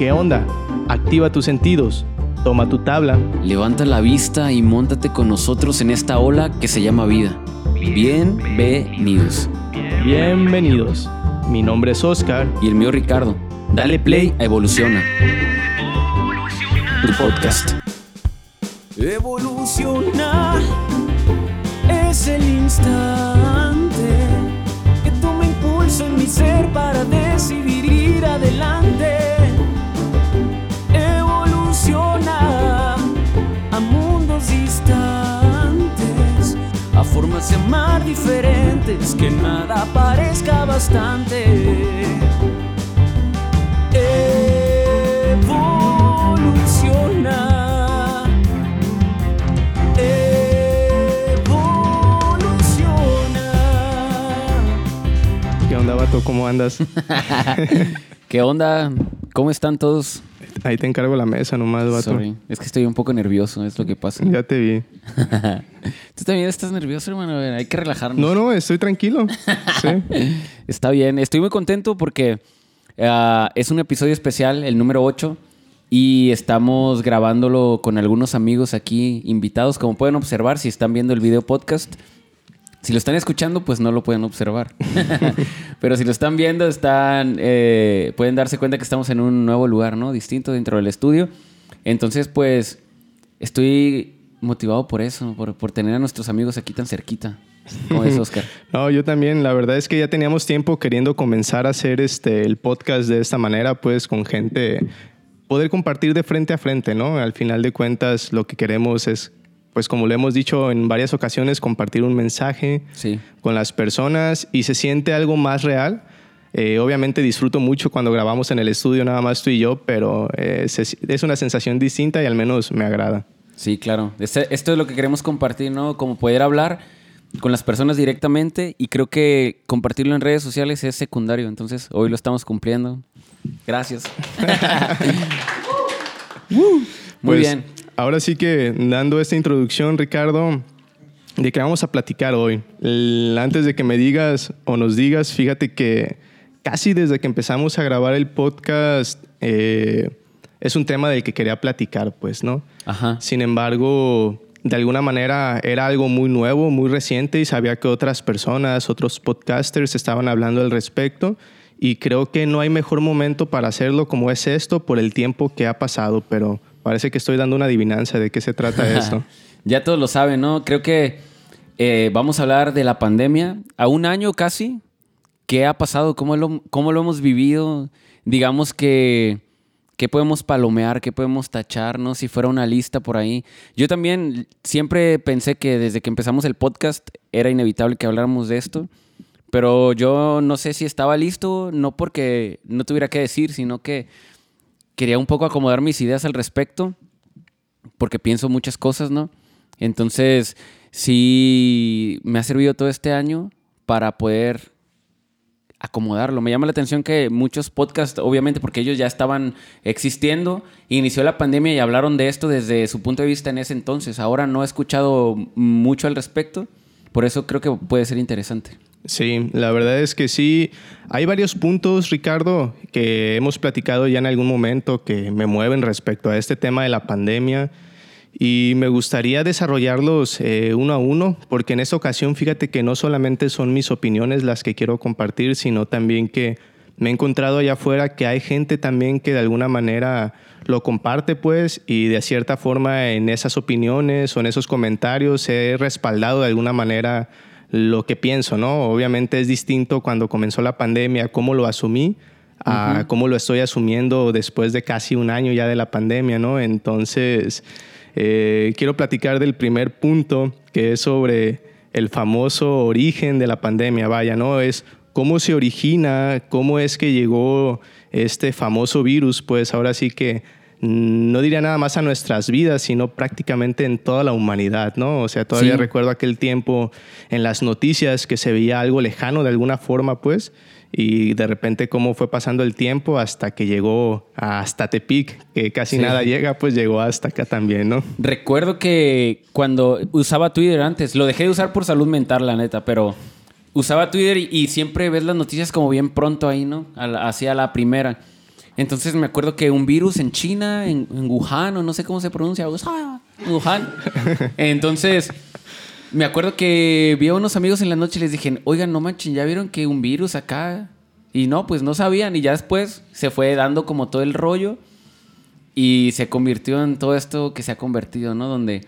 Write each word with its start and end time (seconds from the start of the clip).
¿Qué 0.00 0.12
onda? 0.12 0.46
Activa 0.88 1.30
tus 1.30 1.44
sentidos. 1.44 2.06
Toma 2.42 2.70
tu 2.70 2.78
tabla. 2.78 3.18
Levanta 3.44 3.84
la 3.84 4.00
vista 4.00 4.50
y 4.50 4.62
móntate 4.62 5.10
con 5.10 5.28
nosotros 5.28 5.82
en 5.82 5.90
esta 5.90 6.18
ola 6.18 6.50
que 6.58 6.68
se 6.68 6.80
llama 6.80 7.04
vida. 7.04 7.38
Bienvenidos. 7.74 9.50
Bienvenidos. 10.02 11.06
Mi 11.50 11.62
nombre 11.62 11.92
es 11.92 12.02
Oscar. 12.02 12.48
Y 12.62 12.68
el 12.68 12.76
mío 12.76 12.90
Ricardo. 12.90 13.36
Dale 13.74 13.98
play 13.98 14.32
a 14.38 14.44
Evoluciona. 14.44 15.02
Tu 17.02 17.12
podcast. 17.22 17.72
Evoluciona 18.96 20.54
es 22.08 22.26
el 22.26 22.42
instante 22.42 24.16
que 25.04 25.10
toma 25.20 25.44
impulso 25.44 26.06
en 26.06 26.16
mi 26.16 26.24
ser 26.24 26.72
para 26.72 27.04
decidir 27.04 27.84
ir 27.84 28.24
adelante. 28.24 29.39
Formas 37.40 37.48
de 37.48 37.54
amar 37.56 38.04
diferentes, 38.04 39.14
que 39.14 39.30
nada 39.30 39.86
parezca 39.92 40.66
bastante. 40.66 41.44
Evoluciona. 45.32 48.24
Evoluciona. 51.36 51.84
¿Qué 55.68 55.76
onda, 55.76 55.94
vato? 55.94 56.22
¿Cómo 56.24 56.46
andas? 56.46 56.78
¿Qué 58.28 58.42
onda? 58.42 58.92
¿Cómo 59.32 59.50
están 59.50 59.78
todos? 59.78 60.22
Ahí 60.64 60.76
te 60.76 60.86
encargo 60.86 61.16
la 61.16 61.26
mesa 61.26 61.56
nomás, 61.56 61.84
vato. 61.84 62.02
Sorry. 62.02 62.36
Es 62.48 62.58
que 62.58 62.66
estoy 62.66 62.84
un 62.84 62.94
poco 62.94 63.12
nervioso, 63.12 63.64
es 63.64 63.78
lo 63.78 63.86
que 63.86 63.96
pasa. 63.96 64.24
Ya 64.24 64.42
te 64.42 64.58
vi. 64.58 64.80
Tú 66.14 66.24
también 66.24 66.48
estás 66.48 66.72
nervioso, 66.72 67.10
hermano. 67.10 67.34
A 67.34 67.38
ver, 67.38 67.54
Hay 67.54 67.66
que 67.66 67.76
relajarnos. 67.76 68.18
No, 68.18 68.34
no, 68.34 68.52
estoy 68.52 68.78
tranquilo. 68.78 69.26
Sí. 69.80 69.88
Está 70.66 70.90
bien. 70.90 71.18
Estoy 71.18 71.40
muy 71.40 71.48
contento 71.48 71.96
porque 71.96 72.40
ah, 72.98 73.50
es 73.54 73.70
un 73.70 73.78
episodio 73.78 74.12
especial, 74.12 74.64
el 74.64 74.76
número 74.76 75.02
8. 75.02 75.36
Y 75.88 76.30
estamos 76.30 77.02
grabándolo 77.02 77.80
con 77.82 77.98
algunos 77.98 78.34
amigos 78.34 78.74
aquí 78.74 79.22
invitados. 79.24 79.78
Como 79.78 79.96
pueden 79.96 80.14
observar, 80.16 80.58
si 80.58 80.68
están 80.68 80.92
viendo 80.92 81.12
el 81.12 81.20
video 81.20 81.42
podcast, 81.42 81.94
si 82.82 82.92
lo 82.92 82.98
están 82.98 83.14
escuchando, 83.14 83.64
pues 83.64 83.80
no 83.80 83.92
lo 83.92 84.02
pueden 84.02 84.24
observar. 84.24 84.74
Pero 85.80 85.96
si 85.96 86.04
lo 86.04 86.10
están 86.10 86.36
viendo, 86.36 86.66
están, 86.66 87.36
eh, 87.38 88.12
pueden 88.16 88.34
darse 88.34 88.58
cuenta 88.58 88.78
que 88.78 88.84
estamos 88.84 89.10
en 89.10 89.20
un 89.20 89.44
nuevo 89.44 89.66
lugar, 89.66 89.96
¿no? 89.96 90.12
Distinto 90.12 90.52
dentro 90.52 90.76
del 90.76 90.86
estudio. 90.86 91.28
Entonces, 91.84 92.28
pues, 92.28 92.78
estoy 93.38 94.14
motivado 94.40 94.88
por 94.88 95.02
eso, 95.02 95.34
por, 95.36 95.54
por 95.54 95.72
tener 95.72 95.94
a 95.94 95.98
nuestros 95.98 96.28
amigos 96.28 96.56
aquí 96.56 96.72
tan 96.72 96.86
cerquita. 96.86 97.38
¿Cómo 97.88 98.04
es, 98.04 98.18
Oscar? 98.18 98.44
No, 98.72 98.90
yo 98.90 99.04
también. 99.04 99.42
La 99.42 99.52
verdad 99.52 99.76
es 99.76 99.88
que 99.88 99.98
ya 99.98 100.08
teníamos 100.08 100.46
tiempo 100.46 100.78
queriendo 100.78 101.16
comenzar 101.16 101.66
a 101.66 101.70
hacer 101.70 102.00
este, 102.00 102.42
el 102.42 102.56
podcast 102.56 103.08
de 103.08 103.20
esta 103.20 103.36
manera, 103.36 103.80
pues 103.80 104.08
con 104.08 104.24
gente, 104.24 104.86
poder 105.48 105.70
compartir 105.70 106.14
de 106.14 106.22
frente 106.22 106.52
a 106.52 106.58
frente, 106.58 106.94
¿no? 106.94 107.18
Al 107.18 107.32
final 107.32 107.62
de 107.62 107.72
cuentas, 107.72 108.32
lo 108.32 108.46
que 108.46 108.56
queremos 108.56 109.08
es, 109.08 109.32
pues 109.72 109.88
como 109.88 110.06
lo 110.06 110.14
hemos 110.14 110.34
dicho 110.34 110.70
en 110.70 110.88
varias 110.88 111.14
ocasiones, 111.14 111.60
compartir 111.60 112.02
un 112.02 112.14
mensaje 112.14 112.82
Sí. 112.92 113.20
con 113.40 113.54
las 113.54 113.72
personas 113.72 114.48
y 114.52 114.64
se 114.64 114.74
siente 114.74 115.12
algo 115.12 115.36
más 115.36 115.62
real. 115.62 116.02
Eh, 116.52 116.80
obviamente 116.80 117.22
disfruto 117.22 117.60
mucho 117.60 117.90
cuando 117.90 118.10
grabamos 118.10 118.50
en 118.50 118.58
el 118.58 118.66
estudio, 118.68 119.04
nada 119.04 119.22
más 119.22 119.42
tú 119.42 119.50
y 119.50 119.58
yo, 119.60 119.76
pero 119.86 120.28
eh, 120.36 120.66
se- 120.68 120.98
es 121.06 121.22
una 121.22 121.36
sensación 121.36 121.78
distinta 121.78 122.20
y 122.22 122.26
al 122.26 122.34
menos 122.34 122.72
me 122.72 122.84
agrada. 122.84 123.24
Sí, 123.54 123.78
claro. 123.78 124.12
Este- 124.18 124.52
esto 124.52 124.72
es 124.72 124.78
lo 124.78 124.86
que 124.88 124.94
queremos 124.94 125.22
compartir, 125.22 125.70
¿no? 125.70 125.96
Como 125.96 126.18
poder 126.18 126.42
hablar 126.42 126.80
con 127.38 127.52
las 127.52 127.62
personas 127.62 127.96
directamente 127.96 128.74
y 128.78 128.88
creo 128.88 129.06
que 129.06 129.62
compartirlo 129.66 130.16
en 130.16 130.20
redes 130.20 130.42
sociales 130.42 130.82
es 130.82 130.96
secundario. 130.96 131.46
Entonces, 131.46 131.86
hoy 131.92 132.08
lo 132.08 132.16
estamos 132.16 132.44
cumpliendo. 132.44 133.00
Gracias. 133.66 134.02
Muy 136.50 136.84
Pues, 137.22 137.40
bien. 137.40 137.64
Ahora 138.00 138.18
sí 138.18 138.34
que 138.34 138.72
dando 138.74 139.20
esta 139.20 139.36
introducción, 139.36 139.98
Ricardo, 139.98 140.62
de 141.36 141.52
qué 141.52 141.60
vamos 141.60 141.82
a 141.84 141.92
platicar 141.92 142.32
hoy. 142.32 142.62
El- 142.80 143.36
antes 143.38 143.66
de 143.66 143.74
que 143.74 143.84
me 143.84 143.98
digas 143.98 144.54
o 144.64 144.78
nos 144.78 144.96
digas, 144.96 145.34
fíjate 145.34 145.74
que 145.74 146.16
casi 146.62 146.94
desde 146.94 147.18
que 147.18 147.26
empezamos 147.26 147.78
a 147.78 147.82
grabar 147.82 148.14
el 148.14 148.26
podcast 148.26 149.22
eh, 149.42 150.08
es 150.60 150.76
un 150.76 150.86
tema 150.86 151.10
del 151.10 151.22
que 151.22 151.34
quería 151.34 151.60
platicar, 151.60 152.14
pues, 152.18 152.42
¿no? 152.42 152.62
Ajá. 152.86 153.20
Sin 153.20 153.42
embargo, 153.42 154.42
de 154.62 154.76
alguna 154.76 155.02
manera 155.02 155.60
era 155.62 155.86
algo 155.86 156.08
muy 156.08 156.30
nuevo, 156.30 156.70
muy 156.70 156.88
reciente 156.88 157.38
y 157.38 157.44
sabía 157.44 157.76
que 157.76 157.86
otras 157.86 158.22
personas, 158.22 158.88
otros 158.88 159.20
podcasters 159.20 159.94
estaban 159.94 160.26
hablando 160.26 160.62
al 160.62 160.70
respecto 160.70 161.36
y 161.78 161.96
creo 161.96 162.30
que 162.30 162.46
no 162.46 162.60
hay 162.60 162.70
mejor 162.70 163.02
momento 163.02 163.44
para 163.44 163.68
hacerlo 163.68 164.08
como 164.08 164.30
es 164.30 164.46
esto 164.46 164.86
por 164.86 164.98
el 164.98 165.12
tiempo 165.12 165.52
que 165.54 165.66
ha 165.66 165.78
pasado, 165.78 166.22
pero 166.26 166.60
parece 166.82 167.10
que 167.10 167.18
estoy 167.18 167.36
dando 167.36 167.56
una 167.56 167.66
adivinanza 167.66 168.18
de 168.18 168.30
qué 168.30 168.40
se 168.40 168.54
trata 168.54 168.90
esto. 168.98 169.24
ya 169.64 169.84
todos 169.84 169.98
lo 169.98 170.08
saben, 170.08 170.40
¿no? 170.40 170.64
Creo 170.64 170.82
que 170.82 171.20
eh, 171.78 172.10
vamos 172.12 172.38
a 172.38 172.42
hablar 172.42 172.74
de 172.74 172.84
la 172.84 172.98
pandemia. 172.98 173.58
A 173.76 173.88
un 173.88 174.06
año 174.06 174.32
casi. 174.32 174.80
¿Qué 175.46 175.66
ha 175.66 175.74
pasado? 175.74 176.14
¿Cómo 176.14 176.36
lo, 176.36 176.62
cómo 176.70 176.92
lo 176.92 177.00
hemos 177.00 177.20
vivido? 177.20 177.90
Digamos 178.24 178.74
que... 178.74 179.40
¿Qué 179.96 180.08
podemos 180.08 180.42
palomear? 180.42 181.02
¿Qué 181.02 181.12
podemos 181.12 181.50
tachar? 181.50 181.98
¿no? 181.98 182.14
Si 182.14 182.28
fuera 182.28 182.48
una 182.48 182.64
lista 182.64 183.00
por 183.00 183.18
ahí. 183.18 183.44
Yo 183.76 183.86
también 183.86 184.46
siempre 184.64 185.18
pensé 185.18 185.56
que 185.56 185.78
desde 185.78 186.00
que 186.00 186.08
empezamos 186.08 186.46
el 186.46 186.54
podcast 186.54 187.08
era 187.32 187.50
inevitable 187.50 187.96
que 187.96 188.06
habláramos 188.06 188.48
de 188.48 188.56
esto. 188.56 188.88
Pero 189.50 189.92
yo 189.92 190.40
no 190.42 190.56
sé 190.56 190.72
si 190.74 190.84
estaba 190.84 191.16
listo, 191.16 191.70
no 191.72 191.96
porque 191.96 192.60
no 192.64 192.84
tuviera 192.84 193.08
que 193.08 193.18
decir, 193.18 193.52
sino 193.52 193.80
que 193.82 194.06
quería 195.00 195.18
un 195.18 195.24
poco 195.24 195.46
acomodar 195.46 195.80
mis 195.80 195.98
ideas 196.02 196.26
al 196.26 196.34
respecto 196.34 196.92
porque 197.96 198.18
pienso 198.18 198.50
muchas 198.50 198.76
cosas, 198.76 199.10
¿no? 199.10 199.30
Entonces, 199.78 200.58
sí 200.90 202.20
me 202.22 202.38
ha 202.38 202.42
servido 202.42 202.74
todo 202.74 202.90
este 202.90 203.10
año 203.10 203.48
para 203.86 204.18
poder 204.18 204.72
acomodarlo. 205.78 206.42
Me 206.42 206.50
llama 206.50 206.66
la 206.66 206.72
atención 206.72 207.02
que 207.02 207.30
muchos 207.30 207.70
podcasts, 207.70 208.18
obviamente 208.18 208.60
porque 208.60 208.82
ellos 208.82 208.98
ya 208.98 209.06
estaban 209.06 209.54
existiendo, 209.84 210.62
inició 210.90 211.24
la 211.24 211.38
pandemia 211.38 211.72
y 211.72 211.78
hablaron 211.78 212.18
de 212.18 212.28
esto 212.28 212.46
desde 212.46 212.86
su 212.86 213.00
punto 213.00 213.22
de 213.22 213.28
vista 213.28 213.48
en 213.48 213.56
ese 213.56 213.72
entonces. 213.72 214.18
Ahora 214.18 214.46
no 214.46 214.60
he 214.60 214.66
escuchado 214.66 215.34
mucho 215.54 216.08
al 216.08 216.14
respecto, 216.14 216.68
por 217.10 217.24
eso 217.24 217.46
creo 217.46 217.62
que 217.62 217.70
puede 217.70 218.04
ser 218.04 218.18
interesante. 218.18 218.76
Sí, 219.04 219.48
la 219.52 219.72
verdad 219.72 220.00
es 220.00 220.14
que 220.14 220.28
sí. 220.28 220.70
Hay 221.08 221.24
varios 221.24 221.54
puntos, 221.54 222.10
Ricardo, 222.10 222.74
que 222.92 223.36
hemos 223.36 223.58
platicado 223.58 224.06
ya 224.06 224.18
en 224.18 224.26
algún 224.26 224.46
momento 224.46 225.04
que 225.04 225.30
me 225.30 225.46
mueven 225.46 225.82
respecto 225.82 226.30
a 226.30 226.36
este 226.36 226.54
tema 226.54 226.82
de 226.82 226.90
la 226.90 227.06
pandemia 227.06 227.70
y 228.38 228.74
me 228.76 228.88
gustaría 228.88 229.42
desarrollarlos 229.42 230.40
eh, 230.40 230.74
uno 230.74 230.92
a 230.92 230.98
uno, 230.98 231.36
porque 231.48 231.72
en 231.72 231.80
esta 231.80 231.96
ocasión 231.96 232.36
fíjate 232.36 232.70
que 232.70 232.82
no 232.82 232.94
solamente 232.94 233.48
son 233.48 233.72
mis 233.72 233.90
opiniones 233.90 234.44
las 234.44 234.62
que 234.62 234.74
quiero 234.74 234.98
compartir, 234.98 235.56
sino 235.56 235.86
también 235.86 236.28
que 236.28 236.58
me 236.96 237.08
he 237.08 237.12
encontrado 237.12 237.58
allá 237.58 237.72
afuera 237.72 238.14
que 238.14 238.26
hay 238.26 238.40
gente 238.40 238.76
también 238.76 239.20
que 239.20 239.32
de 239.32 239.40
alguna 239.40 239.68
manera 239.68 240.34
lo 240.66 240.82
comparte 240.82 241.34
pues 241.34 241.80
y 241.86 242.08
de 242.08 242.20
cierta 242.20 242.58
forma 242.58 243.12
en 243.12 243.30
esas 243.30 243.56
opiniones 243.56 244.36
o 244.36 244.40
en 244.40 244.46
esos 244.46 244.66
comentarios 244.66 245.48
he 245.48 245.76
respaldado 245.78 246.42
de 246.42 246.48
alguna 246.48 246.74
manera 246.74 247.30
lo 247.70 248.04
que 248.04 248.16
pienso, 248.16 248.56
¿no? 248.56 248.84
Obviamente 248.90 249.40
es 249.40 249.48
distinto 249.48 250.00
cuando 250.00 250.28
comenzó 250.28 250.62
la 250.62 250.76
pandemia, 250.76 251.28
cómo 251.28 251.54
lo 251.54 251.66
asumí, 251.66 252.16
a 252.64 253.04
cómo 253.06 253.28
lo 253.28 253.36
estoy 253.36 253.60
asumiendo 253.60 254.32
después 254.32 254.72
de 254.72 254.82
casi 254.82 255.14
un 255.14 255.30
año 255.30 255.52
ya 255.52 255.66
de 255.66 255.76
la 255.76 255.90
pandemia, 255.90 256.38
¿no? 256.38 256.60
Entonces, 256.60 257.64
eh, 258.14 258.74
quiero 258.76 258.96
platicar 258.96 259.38
del 259.38 259.54
primer 259.54 259.98
punto, 259.98 260.54
que 260.72 260.92
es 260.92 261.00
sobre 261.00 261.62
el 261.92 262.08
famoso 262.08 262.84
origen 262.84 263.38
de 263.38 263.46
la 263.46 263.60
pandemia, 263.60 264.08
vaya, 264.08 264.36
¿no? 264.36 264.60
Es 264.60 264.84
cómo 265.12 265.38
se 265.38 265.54
origina, 265.54 266.42
cómo 266.48 266.78
es 266.78 266.98
que 266.98 267.12
llegó 267.12 267.80
este 268.12 268.52
famoso 268.52 269.02
virus, 269.02 269.42
pues 269.42 269.74
ahora 269.74 269.94
sí 269.94 270.10
que 270.10 270.42
no 270.80 271.42
diría 271.42 271.60
nada 271.60 271.76
más 271.78 271.96
a 271.96 272.02
nuestras 272.02 272.50
vidas, 272.50 272.82
sino 272.82 273.08
prácticamente 273.08 273.84
en 273.84 273.98
toda 273.98 274.24
la 274.24 274.32
humanidad, 274.32 274.94
¿no? 274.96 275.22
O 275.22 275.28
sea, 275.28 275.44
todavía 275.44 275.72
Sí. 275.72 275.78
recuerdo 275.78 276.10
aquel 276.10 276.38
tiempo 276.38 276.90
en 277.28 277.42
las 277.42 277.62
noticias 277.62 278.26
que 278.26 278.36
se 278.36 278.52
veía 278.52 278.80
algo 278.80 279.00
lejano 279.00 279.42
de 279.42 279.50
alguna 279.50 279.76
forma, 279.78 280.20
pues, 280.22 280.52
y 280.92 281.34
de 281.34 281.46
repente 281.46 281.88
cómo 281.88 282.14
fue 282.14 282.30
pasando 282.30 282.62
el 282.64 282.74
tiempo 282.74 283.18
hasta 283.18 283.52
que 283.52 283.66
llegó 283.66 284.26
hasta 284.34 284.88
Tepic, 284.88 285.38
que 285.54 285.70
casi 285.70 285.96
Sí. 285.96 286.02
nada 286.02 286.22
llega, 286.24 286.54
pues 286.54 286.74
llegó 286.74 287.00
hasta 287.00 287.28
acá 287.28 287.44
también, 287.44 287.88
¿no? 287.88 288.02
Recuerdo 288.18 288.78
que 288.78 289.42
cuando 289.52 290.00
usaba 290.12 290.52
Twitter 290.52 290.80
antes, 290.80 291.14
lo 291.14 291.26
dejé 291.26 291.44
de 291.44 291.50
usar 291.50 291.72
por 291.72 291.84
salud 291.84 292.06
mental, 292.06 292.44
la 292.46 292.56
neta, 292.56 292.84
pero 292.84 293.14
usaba 293.72 294.10
Twitter 294.10 294.36
y, 294.38 294.66
siempre 294.66 295.10
ves 295.10 295.22
las 295.24 295.36
noticias 295.36 295.70
como 295.70 295.88
bien 295.90 296.08
pronto 296.08 296.48
ahí, 296.48 296.64
¿no? 296.64 296.86
Hacia 296.96 297.54
la 297.54 297.72
primera. 297.72 298.18
Entonces 298.80 299.14
me 299.14 299.26
acuerdo 299.26 299.56
que 299.56 299.70
un 299.70 299.84
virus 299.84 300.16
en 300.16 300.32
China, 300.32 300.86
en, 300.86 301.06
Wuhan, 301.10 301.76
o 301.76 301.82
no 301.82 301.92
sé 301.92 302.02
cómo 302.02 302.18
se 302.18 302.30
pronuncia, 302.30 302.66
Wuhan. 302.66 303.94
Entonces, 304.56 305.30
me 306.12 306.24
acuerdo 306.24 306.56
que 306.56 307.14
vi 307.20 307.28
a 307.28 307.34
unos 307.34 307.56
amigos 307.56 307.82
en 307.82 307.90
la 307.90 307.96
noche 307.96 308.18
y 308.18 308.22
les 308.22 308.32
dije, 308.32 308.62
oigan, 308.64 308.90
no 308.90 309.02
manchen, 309.02 309.34
¿ya 309.34 309.44
vieron 309.44 309.68
que 309.68 309.86
un 309.86 310.00
virus 310.00 310.34
acá? 310.34 310.88
Y 311.34 311.46
no, 311.46 311.66
pues 311.66 311.82
no 311.82 311.92
sabían. 311.92 312.34
Y 312.36 312.40
ya 312.40 312.52
después 312.52 313.04
se 313.12 313.28
fue 313.28 313.54
dando 313.54 313.84
como 313.84 314.08
todo 314.08 314.22
el 314.22 314.32
rollo 314.32 314.78
y 315.74 316.12
se 316.14 316.30
convirtió 316.30 316.82
en 316.82 316.96
todo 316.96 317.14
esto 317.14 317.52
que 317.52 317.62
se 317.62 317.72
ha 317.72 317.76
convertido, 317.76 318.34
¿no? 318.34 318.48
Donde 318.48 318.86